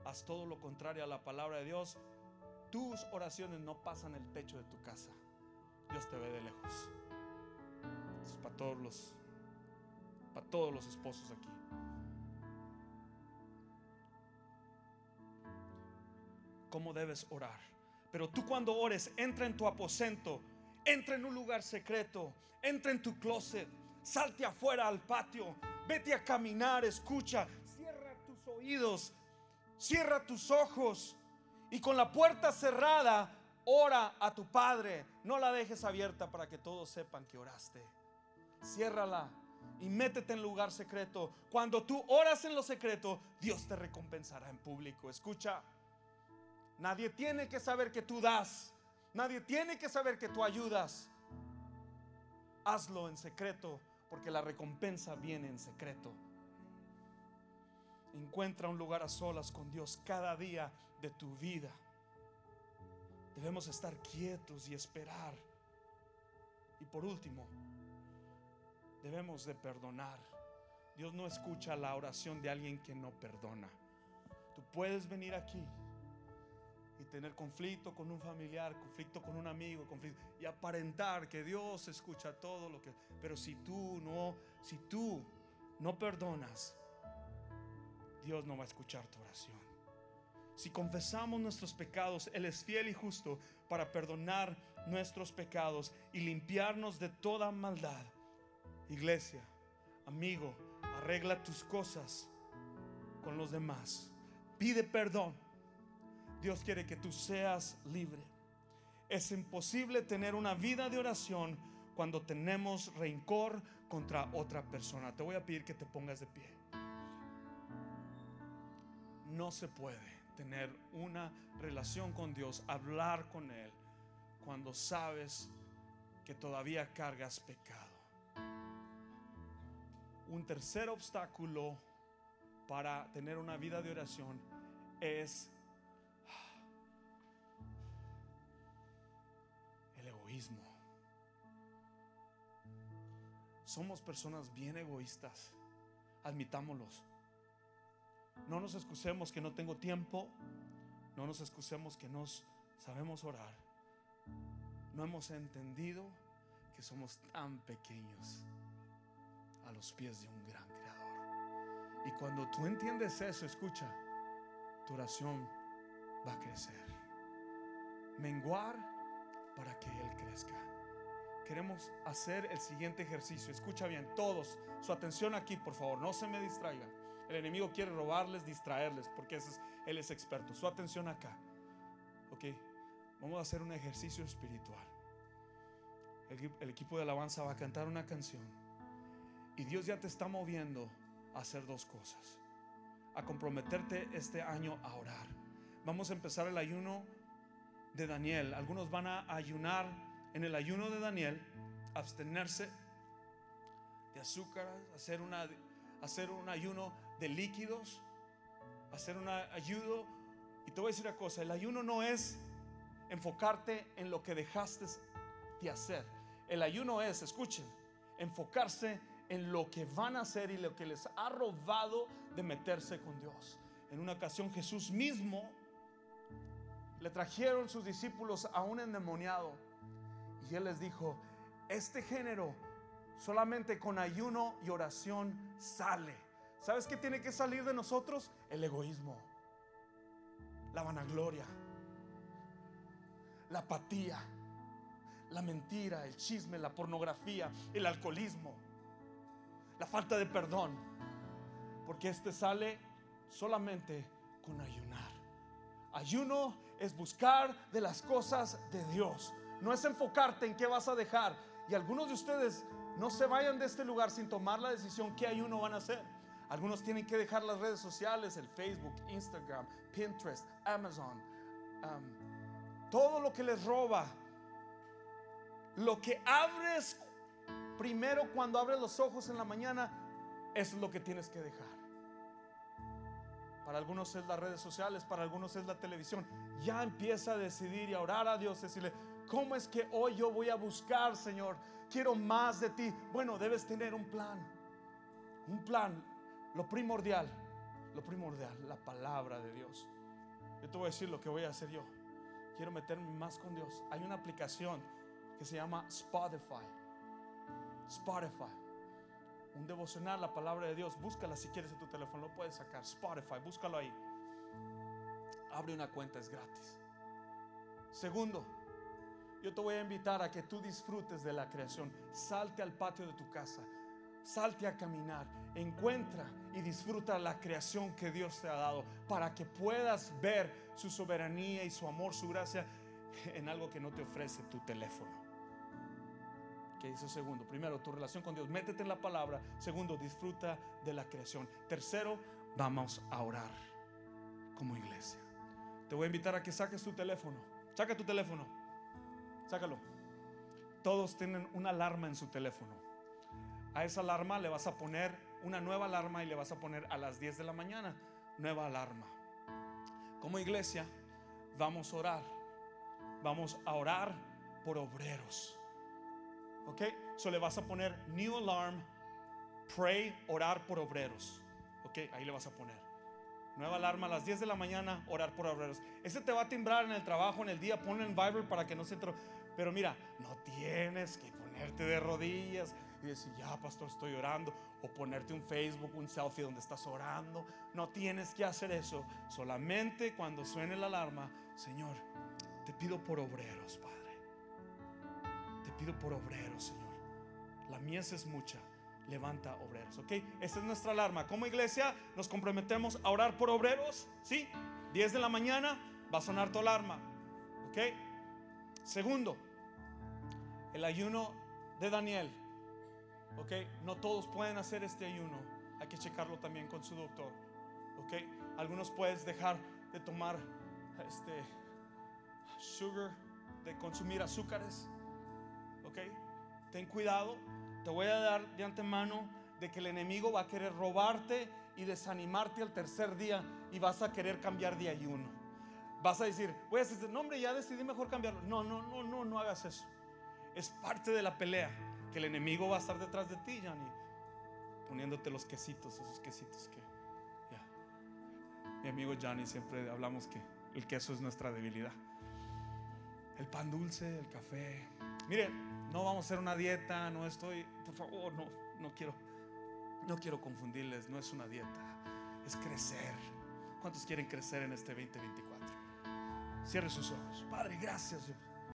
Haz 0.04 0.24
todo 0.24 0.46
lo 0.46 0.58
contrario 0.58 1.04
a 1.04 1.06
la 1.06 1.22
palabra 1.22 1.58
de 1.58 1.66
Dios. 1.66 1.96
Tus 2.72 3.04
oraciones 3.12 3.60
no 3.60 3.80
pasan 3.84 4.16
el 4.16 4.32
techo 4.32 4.56
de 4.58 4.64
tu 4.64 4.82
casa. 4.82 5.12
Dios 5.90 6.10
te 6.10 6.16
ve 6.16 6.28
de 6.28 6.40
lejos. 6.40 6.90
Para 8.42 8.54
todos 8.56 8.78
los 8.78 9.12
para 10.34 10.46
todos 10.48 10.74
los 10.74 10.86
esposos 10.86 11.30
aquí. 11.30 11.48
¿Cómo 16.68 16.92
debes 16.92 17.26
orar? 17.30 17.58
Pero 18.12 18.28
tú 18.28 18.44
cuando 18.44 18.76
ores, 18.76 19.10
entra 19.16 19.46
en 19.46 19.56
tu 19.56 19.66
aposento, 19.66 20.42
entra 20.84 21.14
en 21.14 21.24
un 21.24 21.34
lugar 21.34 21.62
secreto, 21.62 22.34
entra 22.62 22.92
en 22.92 23.00
tu 23.00 23.18
closet, 23.18 23.66
salte 24.02 24.44
afuera 24.44 24.86
al 24.86 25.00
patio, 25.00 25.56
vete 25.88 26.12
a 26.12 26.22
caminar, 26.22 26.84
escucha, 26.84 27.48
cierra 27.76 28.12
tus 28.26 28.46
oídos, 28.46 29.14
cierra 29.78 30.22
tus 30.26 30.50
ojos 30.50 31.16
y 31.70 31.80
con 31.80 31.96
la 31.96 32.12
puerta 32.12 32.52
cerrada, 32.52 33.34
ora 33.64 34.14
a 34.20 34.34
tu 34.34 34.44
Padre. 34.46 35.06
No 35.24 35.38
la 35.38 35.50
dejes 35.52 35.82
abierta 35.82 36.30
para 36.30 36.46
que 36.46 36.58
todos 36.58 36.90
sepan 36.90 37.24
que 37.24 37.38
oraste. 37.38 37.82
Ciérrala 38.62 39.30
y 39.80 39.88
métete 39.88 40.32
en 40.32 40.42
lugar 40.42 40.72
secreto. 40.72 41.32
Cuando 41.50 41.82
tú 41.82 42.02
oras 42.08 42.44
en 42.44 42.54
lo 42.54 42.62
secreto, 42.62 43.20
Dios 43.40 43.66
te 43.66 43.76
recompensará 43.76 44.50
en 44.50 44.58
público. 44.58 45.10
Escucha. 45.10 45.62
Nadie 46.78 47.10
tiene 47.10 47.48
que 47.48 47.60
saber 47.60 47.90
que 47.90 48.02
tú 48.02 48.20
das. 48.20 48.72
Nadie 49.14 49.40
tiene 49.40 49.78
que 49.78 49.88
saber 49.88 50.18
que 50.18 50.28
tú 50.28 50.44
ayudas. 50.44 51.08
Hazlo 52.64 53.08
en 53.08 53.16
secreto 53.16 53.80
porque 54.10 54.30
la 54.30 54.40
recompensa 54.40 55.14
viene 55.14 55.48
en 55.48 55.58
secreto. 55.58 56.12
Encuentra 58.14 58.68
un 58.68 58.78
lugar 58.78 59.02
a 59.02 59.08
solas 59.08 59.52
con 59.52 59.70
Dios 59.70 60.00
cada 60.04 60.36
día 60.36 60.72
de 61.00 61.10
tu 61.10 61.36
vida. 61.36 61.70
Debemos 63.34 63.68
estar 63.68 63.94
quietos 63.98 64.68
y 64.68 64.74
esperar. 64.74 65.34
Y 66.80 66.84
por 66.84 67.04
último, 67.04 67.46
debemos 69.02 69.44
de 69.44 69.54
perdonar. 69.54 70.18
Dios 70.96 71.12
no 71.12 71.26
escucha 71.26 71.76
la 71.76 71.94
oración 71.94 72.40
de 72.40 72.50
alguien 72.50 72.78
que 72.78 72.94
no 72.94 73.10
perdona. 73.10 73.68
Tú 74.54 74.62
puedes 74.72 75.08
venir 75.08 75.34
aquí 75.34 75.62
y 76.98 77.04
tener 77.04 77.34
conflicto 77.34 77.94
con 77.94 78.10
un 78.10 78.20
familiar, 78.20 78.74
conflicto 78.78 79.20
con 79.20 79.36
un 79.36 79.46
amigo, 79.46 79.86
y 80.40 80.46
aparentar 80.46 81.28
que 81.28 81.44
Dios 81.44 81.88
escucha 81.88 82.32
todo 82.32 82.68
lo 82.68 82.80
que... 82.80 82.92
Pero 83.20 83.36
si 83.36 83.56
tú 83.56 84.00
no, 84.00 84.34
si 84.62 84.78
tú 84.88 85.22
no 85.80 85.98
perdonas, 85.98 86.74
Dios 88.24 88.46
no 88.46 88.56
va 88.56 88.64
a 88.64 88.66
escuchar 88.66 89.06
tu 89.08 89.20
oración. 89.20 89.56
Si 90.54 90.70
confesamos 90.70 91.38
nuestros 91.38 91.74
pecados, 91.74 92.30
Él 92.32 92.46
es 92.46 92.64
fiel 92.64 92.88
y 92.88 92.94
justo 92.94 93.38
para 93.68 93.92
perdonar 93.92 94.56
nuestros 94.86 95.32
pecados 95.32 95.92
y 96.12 96.20
limpiarnos 96.20 96.98
de 96.98 97.10
toda 97.10 97.50
maldad. 97.50 98.06
Iglesia, 98.88 99.42
amigo, 100.06 100.54
arregla 100.82 101.42
tus 101.42 101.64
cosas 101.64 102.28
con 103.22 103.36
los 103.36 103.50
demás. 103.50 104.10
Pide 104.58 104.84
perdón 104.84 105.34
Dios 106.40 106.62
quiere 106.62 106.86
que 106.86 106.96
tú 106.96 107.12
seas 107.12 107.76
libre. 107.86 108.22
Es 109.08 109.32
imposible 109.32 110.02
tener 110.02 110.34
una 110.34 110.54
vida 110.54 110.88
de 110.88 110.98
oración 110.98 111.58
cuando 111.94 112.22
tenemos 112.22 112.94
rencor 112.94 113.62
contra 113.88 114.28
otra 114.32 114.62
persona. 114.62 115.14
Te 115.14 115.22
voy 115.22 115.36
a 115.36 115.44
pedir 115.44 115.64
que 115.64 115.74
te 115.74 115.86
pongas 115.86 116.20
de 116.20 116.26
pie. 116.26 116.54
No 119.32 119.50
se 119.50 119.68
puede 119.68 119.98
tener 120.36 120.70
una 120.92 121.32
relación 121.60 122.12
con 122.12 122.34
Dios, 122.34 122.62
hablar 122.66 123.28
con 123.28 123.50
Él, 123.50 123.70
cuando 124.44 124.74
sabes 124.74 125.50
que 126.24 126.34
todavía 126.34 126.92
cargas 126.92 127.40
pecado. 127.40 127.85
Un 130.28 130.44
tercer 130.44 130.88
obstáculo 130.88 131.76
para 132.68 133.10
tener 133.12 133.38
una 133.38 133.56
vida 133.56 133.80
de 133.80 133.90
oración 133.90 134.40
es 135.00 135.50
Somos 143.76 144.00
personas 144.00 144.54
bien 144.54 144.76
egoístas, 144.78 145.52
admitámoslos. 146.24 147.02
No 148.48 148.58
nos 148.58 148.74
excusemos 148.74 149.32
que 149.32 149.42
no 149.42 149.52
tengo 149.52 149.76
tiempo, 149.76 150.28
no 151.14 151.26
nos 151.26 151.42
excusemos 151.42 151.98
que 151.98 152.08
no 152.08 152.24
sabemos 152.78 153.22
orar. 153.22 153.54
No 154.94 155.04
hemos 155.04 155.30
entendido 155.30 156.04
que 156.74 156.82
somos 156.82 157.18
tan 157.34 157.58
pequeños 157.66 158.46
a 159.66 159.72
los 159.72 159.92
pies 159.92 160.22
de 160.22 160.28
un 160.28 160.46
gran 160.46 160.66
creador. 160.68 162.06
Y 162.06 162.10
cuando 162.12 162.48
tú 162.50 162.66
entiendes 162.66 163.20
eso, 163.20 163.46
escucha, 163.46 163.90
tu 164.86 164.94
oración 164.94 165.46
va 166.26 166.32
a 166.32 166.40
crecer. 166.40 166.80
Menguar 168.18 168.76
para 169.56 169.78
que 169.78 169.88
Él 169.88 170.10
crezca. 170.16 170.54
Queremos 171.46 171.90
hacer 172.04 172.46
el 172.50 172.58
siguiente 172.58 173.02
ejercicio. 173.02 173.52
Escucha 173.52 173.86
bien, 173.86 174.06
todos, 174.16 174.58
su 174.80 174.92
atención 174.92 175.34
aquí, 175.34 175.56
por 175.56 175.74
favor, 175.74 175.98
no 175.98 176.12
se 176.12 176.26
me 176.26 176.40
distraigan. 176.40 176.88
El 177.28 177.36
enemigo 177.36 177.70
quiere 177.70 177.90
robarles, 177.90 178.44
distraerles, 178.44 179.08
porque 179.14 179.36
es, 179.36 179.60
Él 179.86 179.98
es 179.98 180.10
experto. 180.10 180.54
Su 180.54 180.66
atención 180.66 181.08
acá. 181.08 181.36
Ok, 182.32 182.44
vamos 183.20 183.38
a 183.38 183.42
hacer 183.42 183.62
un 183.62 183.72
ejercicio 183.72 184.24
espiritual. 184.24 184.84
El, 186.30 186.52
el 186.60 186.70
equipo 186.70 186.96
de 186.96 187.02
alabanza 187.02 187.44
va 187.44 187.52
a 187.52 187.56
cantar 187.56 187.86
una 187.86 188.04
canción. 188.04 188.42
Y 189.56 189.64
Dios 189.64 189.86
ya 189.86 189.98
te 189.98 190.06
está 190.06 190.28
moviendo 190.28 190.88
a 191.34 191.40
hacer 191.40 191.66
dos 191.66 191.86
cosas. 191.86 192.38
A 193.14 193.22
comprometerte 193.22 194.08
este 194.12 194.42
año 194.42 194.78
a 194.82 194.94
orar. 194.94 195.26
Vamos 195.84 196.10
a 196.10 196.12
empezar 196.12 196.46
el 196.46 196.58
ayuno 196.58 197.02
de 197.94 198.06
Daniel. 198.06 198.54
Algunos 198.54 198.90
van 198.90 199.06
a 199.06 199.24
ayunar 199.34 199.86
en 200.34 200.44
el 200.44 200.54
ayuno 200.54 200.90
de 200.90 201.00
Daniel, 201.00 201.40
abstenerse 201.94 202.68
de 204.14 204.20
azúcar, 204.20 204.68
hacer, 204.94 205.22
una, 205.22 205.48
hacer 206.02 206.30
un 206.30 206.48
ayuno 206.48 206.92
de 207.20 207.30
líquidos, 207.30 208.02
hacer 208.92 209.16
un 209.16 209.28
ayuno. 209.28 210.04
Y 210.66 210.70
te 210.72 210.80
voy 210.80 210.88
a 210.88 210.92
decir 210.92 211.06
una 211.06 211.16
cosa, 211.16 211.42
el 211.42 211.50
ayuno 211.50 211.82
no 211.82 212.02
es 212.02 212.38
enfocarte 213.08 213.86
en 213.96 214.10
lo 214.10 214.22
que 214.22 214.34
dejaste 214.34 214.84
de 215.62 215.70
hacer. 215.70 216.04
El 216.48 216.62
ayuno 216.62 217.00
es, 217.00 217.22
escuchen, 217.22 217.64
enfocarse 218.18 219.00
en 219.28 219.52
lo 219.52 219.70
que 219.70 219.84
van 219.84 220.16
a 220.16 220.20
hacer 220.20 220.50
y 220.50 220.56
lo 220.56 220.74
que 220.74 220.86
les 220.86 221.08
ha 221.16 221.28
robado 221.28 222.06
de 222.34 222.42
meterse 222.42 223.00
con 223.00 223.18
Dios. 223.20 223.58
En 223.90 224.00
una 224.00 224.12
ocasión 224.12 224.50
Jesús 224.52 224.90
mismo 224.90 225.42
le 227.00 227.10
trajeron 227.10 227.68
sus 227.68 227.84
discípulos 227.84 228.48
a 228.52 228.62
un 228.62 228.80
endemoniado 228.80 229.52
y 230.50 230.54
él 230.54 230.64
les 230.64 230.78
dijo, 230.78 231.16
este 231.68 232.02
género 232.02 232.54
solamente 233.18 233.78
con 233.78 233.98
ayuno 233.98 234.54
y 234.64 234.70
oración 234.70 235.36
sale. 235.58 236.14
¿Sabes 236.60 236.86
qué 236.86 236.96
tiene 236.96 237.22
que 237.22 237.32
salir 237.32 237.64
de 237.64 237.72
nosotros? 237.72 238.30
El 238.50 238.62
egoísmo, 238.64 239.16
la 240.74 240.82
vanagloria, 240.82 241.44
la 243.50 243.60
apatía, 243.60 244.18
la 245.30 245.42
mentira, 245.42 246.04
el 246.04 246.16
chisme, 246.16 246.58
la 246.58 246.70
pornografía, 246.70 247.50
el 247.72 247.86
alcoholismo, 247.86 248.54
la 249.78 249.86
falta 249.86 250.16
de 250.18 250.26
perdón. 250.26 250.76
Porque 251.86 252.08
este 252.08 252.32
sale 252.32 252.78
solamente 253.30 254.04
con 254.44 254.60
ayunar. 254.60 255.12
Ayuno 255.92 256.54
es 256.78 256.96
buscar 256.96 257.54
de 257.70 257.80
las 257.80 258.02
cosas 258.02 258.58
de 258.70 258.84
Dios. 258.92 259.32
No 259.60 259.72
es 259.72 259.84
enfocarte 259.84 260.46
en 260.46 260.54
qué 260.54 260.66
vas 260.66 260.88
a 260.88 260.94
dejar. 260.94 261.34
Y 261.68 261.74
algunos 261.74 262.08
de 262.08 262.14
ustedes 262.14 262.64
no 262.98 263.10
se 263.10 263.26
vayan 263.26 263.58
de 263.58 263.66
este 263.66 263.84
lugar 263.84 264.10
sin 264.10 264.28
tomar 264.28 264.60
la 264.60 264.70
decisión 264.70 265.14
qué 265.16 265.26
ayuno 265.26 265.60
van 265.60 265.74
a 265.74 265.76
hacer. 265.76 266.02
Algunos 266.48 266.82
tienen 266.82 267.06
que 267.06 267.16
dejar 267.16 267.42
las 267.42 267.58
redes 267.58 267.80
sociales, 267.80 268.36
el 268.36 268.46
Facebook, 268.48 268.94
Instagram, 269.08 269.66
Pinterest, 269.94 270.44
Amazon. 270.64 271.20
Um, 271.82 272.90
todo 272.90 273.20
lo 273.20 273.32
que 273.32 273.42
les 273.42 273.64
roba. 273.64 274.06
Lo 275.76 276.00
que 276.00 276.20
abres 276.24 276.98
primero 277.78 278.30
cuando 278.32 278.58
abres 278.58 278.80
los 278.80 278.98
ojos 279.00 279.28
en 279.28 279.36
la 279.36 279.44
mañana, 279.44 279.90
es 280.54 280.74
lo 280.74 280.90
que 280.90 281.00
tienes 281.00 281.28
que 281.28 281.40
dejar. 281.40 281.76
Para 283.64 283.78
algunos 283.78 284.14
es 284.14 284.24
las 284.26 284.38
redes 284.38 284.60
sociales, 284.60 285.04
para 285.04 285.22
algunos 285.22 285.56
es 285.56 285.66
la 285.66 285.74
televisión. 285.74 286.24
Ya 286.62 286.82
empieza 286.82 287.32
a 287.32 287.36
decidir 287.36 287.90
y 287.90 287.94
a 287.94 288.00
orar 288.00 288.28
a 288.28 288.38
Dios, 288.38 288.62
decirle, 288.62 288.92
¿cómo 289.28 289.56
es 289.56 289.66
que 289.66 289.88
hoy 289.92 290.14
yo 290.14 290.30
voy 290.30 290.50
a 290.50 290.54
buscar, 290.54 291.16
Señor? 291.16 291.56
Quiero 291.90 292.14
más 292.14 292.60
de 292.60 292.70
ti. 292.70 292.94
Bueno, 293.12 293.36
debes 293.36 293.66
tener 293.66 293.92
un 293.92 294.04
plan. 294.04 294.38
Un 295.48 295.64
plan. 295.64 296.00
Lo 296.54 296.66
primordial, 296.66 297.28
lo 297.94 298.02
primordial, 298.02 298.56
la 298.68 298.76
palabra 298.76 299.40
de 299.40 299.52
Dios. 299.52 299.86
Yo 300.62 300.70
te 300.70 300.78
voy 300.78 300.86
a 300.86 300.90
decir 300.90 301.10
lo 301.10 301.20
que 301.20 301.28
voy 301.28 301.44
a 301.44 301.50
hacer 301.50 301.68
yo. 301.68 301.82
Quiero 302.56 302.70
meterme 302.70 303.08
más 303.18 303.38
con 303.38 303.54
Dios. 303.54 303.82
Hay 303.90 304.02
una 304.02 304.14
aplicación 304.14 304.80
que 305.38 305.44
se 305.44 305.56
llama 305.56 305.84
Spotify. 305.88 306.64
Spotify. 307.88 308.50
Un 309.54 309.66
devocional, 309.66 310.20
la 310.20 310.32
palabra 310.32 310.66
de 310.66 310.74
Dios. 310.74 311.00
Búscala 311.00 311.34
si 311.36 311.48
quieres 311.48 311.72
en 311.72 311.78
tu 311.78 311.86
teléfono. 311.86 312.26
Lo 312.26 312.34
puedes 312.34 312.54
sacar. 312.54 312.82
Spotify, 312.82 313.36
búscalo 313.44 313.78
ahí. 313.78 313.92
Abre 315.52 315.74
una 315.74 315.88
cuenta, 315.88 316.18
es 316.18 316.28
gratis. 316.28 316.76
Segundo, 317.90 318.44
yo 319.42 319.54
te 319.54 319.60
voy 319.60 319.74
a 319.74 319.80
invitar 319.80 320.22
a 320.22 320.30
que 320.30 320.42
tú 320.42 320.60
disfrutes 320.60 321.22
de 321.24 321.32
la 321.32 321.48
creación. 321.48 321.90
Salte 322.12 322.62
al 322.62 322.72
patio 322.72 323.06
de 323.06 323.12
tu 323.14 323.30
casa. 323.30 323.62
Salte 324.22 324.66
a 324.66 324.76
caminar. 324.76 325.26
Encuentra 325.54 326.28
y 326.54 326.60
disfruta 326.60 327.18
la 327.18 327.38
creación 327.38 327.94
que 327.94 328.10
Dios 328.10 328.40
te 328.40 328.48
ha 328.48 328.56
dado 328.56 328.84
para 329.08 329.34
que 329.34 329.46
puedas 329.46 330.12
ver 330.20 330.52
su 330.74 330.90
soberanía 330.90 331.64
y 331.64 331.70
su 331.70 331.86
amor, 331.86 332.12
su 332.12 332.28
gracia 332.28 332.66
en 333.34 333.48
algo 333.48 333.70
que 333.70 333.80
no 333.80 333.90
te 333.90 334.02
ofrece 334.02 334.42
tu 334.44 334.58
teléfono. 334.60 335.25
¿Qué 336.86 336.92
dice 336.92 337.08
segundo? 337.08 337.44
Primero, 337.46 337.80
tu 337.80 337.90
relación 337.90 338.22
con 338.22 338.32
Dios. 338.32 338.48
Métete 338.48 338.84
en 338.84 338.88
la 338.88 338.94
palabra. 338.94 339.40
Segundo, 339.58 339.96
disfruta 339.96 340.56
de 340.84 340.92
la 340.92 341.04
creación. 341.04 341.48
Tercero, 341.68 342.16
vamos 342.56 343.02
a 343.10 343.22
orar 343.24 343.50
como 344.56 344.76
iglesia. 344.76 345.18
Te 345.88 345.96
voy 345.96 346.04
a 346.04 346.06
invitar 346.06 346.36
a 346.36 346.44
que 346.44 346.52
saques 346.52 346.84
tu 346.84 346.92
teléfono. 346.92 347.36
Saca 347.74 347.96
tu 347.96 348.04
teléfono. 348.04 348.46
Sácalo. 349.48 349.76
Todos 350.84 351.16
tienen 351.16 351.48
una 351.54 351.70
alarma 351.70 352.06
en 352.06 352.14
su 352.14 352.28
teléfono. 352.28 352.72
A 353.74 353.84
esa 353.84 354.02
alarma 354.02 354.38
le 354.38 354.48
vas 354.48 354.68
a 354.68 354.76
poner 354.76 355.10
una 355.42 355.60
nueva 355.60 355.86
alarma 355.86 356.22
y 356.22 356.28
le 356.28 356.36
vas 356.36 356.52
a 356.52 356.60
poner 356.60 356.86
a 356.88 356.98
las 356.98 357.18
10 357.18 357.38
de 357.38 357.42
la 357.42 357.52
mañana 357.52 357.96
nueva 358.38 358.66
alarma. 358.66 359.06
Como 360.20 360.38
iglesia 360.38 360.86
vamos 361.58 361.92
a 361.92 361.96
orar. 361.96 362.22
Vamos 363.24 363.58
a 363.64 363.74
orar 363.74 364.14
por 364.64 364.78
obreros. 364.78 365.58
¿Ok? 366.66 366.82
So 367.16 367.30
le 367.30 367.38
vas 367.38 367.56
a 367.58 367.62
poner 367.62 367.96
new 368.08 368.36
alarm, 368.36 368.82
pray, 369.74 370.14
orar 370.28 370.66
por 370.66 370.78
obreros. 370.78 371.40
¿Ok? 371.84 371.98
Ahí 372.12 372.24
le 372.24 372.32
vas 372.32 372.46
a 372.46 372.50
poner. 372.50 372.76
Nueva 373.56 373.76
alarma 373.76 374.06
a 374.06 374.10
las 374.10 374.26
10 374.26 374.40
de 374.40 374.46
la 374.46 374.54
mañana, 374.54 375.02
orar 375.08 375.32
por 375.32 375.46
obreros. 375.46 375.80
Ese 376.04 376.20
te 376.20 376.30
va 376.30 376.42
a 376.42 376.48
timbrar 376.48 376.84
en 376.84 376.92
el 376.92 377.02
trabajo, 377.04 377.42
en 377.42 377.48
el 377.48 377.58
día, 377.58 377.80
ponlo 377.80 378.04
en 378.04 378.14
Viber 378.14 378.46
para 378.46 378.66
que 378.66 378.76
no 378.76 378.84
se. 378.84 378.98
Pero 379.56 379.72
mira, 379.72 379.96
no 380.18 380.36
tienes 380.44 381.16
que 381.16 381.32
ponerte 381.32 381.84
de 381.84 381.98
rodillas 381.98 382.74
y 383.02 383.06
decir, 383.06 383.32
ya, 383.38 383.56
pastor, 383.56 383.88
estoy 383.88 384.14
orando. 384.14 384.52
O 384.82 384.88
ponerte 384.88 385.32
un 385.32 385.42
Facebook, 385.42 385.90
un 385.94 386.06
selfie 386.06 386.44
donde 386.44 386.60
estás 386.60 386.86
orando. 386.86 387.46
No 387.72 387.88
tienes 387.88 388.34
que 388.34 388.44
hacer 388.44 388.72
eso. 388.72 389.04
Solamente 389.28 390.14
cuando 390.14 390.44
suene 390.44 390.76
la 390.76 390.86
alarma, 390.86 391.30
Señor, 391.54 391.96
te 392.66 392.74
pido 392.74 392.98
por 392.98 393.18
obreros, 393.18 393.78
Padre. 393.78 394.05
Pido 395.78 395.94
por 395.98 396.12
obreros, 396.12 396.64
Señor. 396.64 396.86
La 397.70 397.78
mies 397.78 398.12
es 398.12 398.26
mucha. 398.26 398.58
Levanta 399.08 399.54
obreros, 399.66 399.98
¿ok? 399.98 400.12
Esta 400.40 400.58
es 400.58 400.64
nuestra 400.64 400.92
alarma. 400.92 401.26
Como 401.26 401.46
iglesia 401.46 401.94
nos 402.16 402.28
comprometemos 402.28 402.98
a 403.04 403.10
orar 403.10 403.36
por 403.36 403.50
obreros, 403.50 404.08
¿sí? 404.22 404.48
10 404.92 405.12
de 405.12 405.18
la 405.20 405.28
mañana 405.28 405.78
va 406.12 406.18
a 406.18 406.22
sonar 406.22 406.50
tu 406.50 406.58
alarma, 406.58 406.98
¿ok? 407.70 407.78
Segundo, 408.82 409.36
el 410.74 410.84
ayuno 410.84 411.30
de 411.80 411.90
Daniel, 411.90 412.30
¿ok? 413.38 413.52
No 413.84 413.96
todos 413.96 414.26
pueden 414.26 414.58
hacer 414.58 414.82
este 414.82 415.06
ayuno. 415.06 415.38
Hay 415.80 415.86
que 415.86 415.98
checarlo 415.98 416.38
también 416.38 416.66
con 416.66 416.82
su 416.82 416.94
doctor, 416.94 417.30
¿ok? 418.06 418.58
Algunos 418.58 418.90
puedes 418.90 419.24
dejar 419.24 419.56
de 419.92 420.00
tomar 420.00 420.36
este 421.06 421.42
sugar, 422.58 423.10
de 423.64 423.76
consumir 423.78 424.22
azúcares, 424.22 424.88
Ten 426.72 426.86
cuidado 426.86 427.36
te 427.86 427.92
voy 427.92 428.06
a 428.06 428.18
dar 428.18 428.56
de 428.56 428.64
antemano 428.64 429.22
de 429.60 429.70
que 429.70 429.78
el 429.78 429.86
enemigo 429.86 430.32
va 430.32 430.40
a 430.40 430.48
querer 430.48 430.74
robarte 430.74 431.48
y 431.76 431.84
desanimarte 431.84 432.60
al 432.60 432.72
tercer 432.72 433.16
día 433.16 433.44
y 433.70 433.78
vas 433.78 434.02
a 434.02 434.12
querer 434.12 434.40
cambiar 434.40 434.76
de 434.76 434.88
ayuno. 434.88 435.24
Vas 436.02 436.20
a 436.20 436.24
decir, 436.24 436.52
voy 436.68 436.80
a 436.80 436.82
decir, 436.82 437.08
no 437.08 437.20
hombre, 437.20 437.40
ya 437.40 437.54
decidí 437.54 437.84
mejor 437.84 438.08
cambiarlo. 438.08 438.42
No, 438.42 438.64
no, 438.64 438.82
no, 438.82 439.04
no, 439.04 439.24
no 439.24 439.38
hagas 439.38 439.64
eso. 439.66 439.84
Es 440.56 440.70
parte 440.82 441.12
de 441.12 441.22
la 441.22 441.38
pelea 441.38 441.70
que 442.12 442.18
el 442.18 442.24
enemigo 442.24 442.68
va 442.68 442.78
a 442.78 442.80
estar 442.80 442.98
detrás 442.98 443.28
de 443.28 443.36
ti, 443.36 443.62
Johnny, 443.64 443.88
poniéndote 444.88 445.30
los 445.30 445.44
quesitos, 445.44 446.00
esos 446.00 446.18
quesitos 446.18 446.68
que, 446.68 446.80
ya. 447.52 448.82
Mi 448.82 448.88
amigo 448.88 449.14
Johnny 449.22 449.46
siempre 449.46 449.88
hablamos 449.88 450.26
que 450.26 450.40
el 450.74 450.88
queso 450.88 451.12
es 451.12 451.20
nuestra 451.20 451.52
debilidad. 451.52 451.92
El 453.38 453.46
pan 453.46 453.70
dulce, 453.70 454.18
el 454.18 454.28
café. 454.30 454.84
Miren, 455.28 455.75
no 455.96 456.04
vamos 456.04 456.26
a 456.26 456.26
hacer 456.26 456.38
una 456.38 456.54
dieta, 456.54 457.08
no 457.08 457.26
estoy, 457.26 457.64
por 457.86 457.94
favor, 457.94 458.30
no, 458.34 458.44
no 458.82 458.92
quiero, 458.94 459.14
no 460.06 460.16
quiero 460.16 460.38
confundirles, 460.38 461.08
no 461.08 461.18
es 461.18 461.32
una 461.32 461.46
dieta, 461.46 461.80
es 462.46 462.54
crecer. 462.56 463.14
¿Cuántos 463.80 464.04
quieren 464.04 464.26
crecer 464.26 464.62
en 464.64 464.74
este 464.74 464.94
2024? 464.94 465.66
Cierre 466.66 466.90
sus 466.90 467.12
ojos. 467.12 467.46
Padre, 467.50 467.78
gracias. 467.80 468.30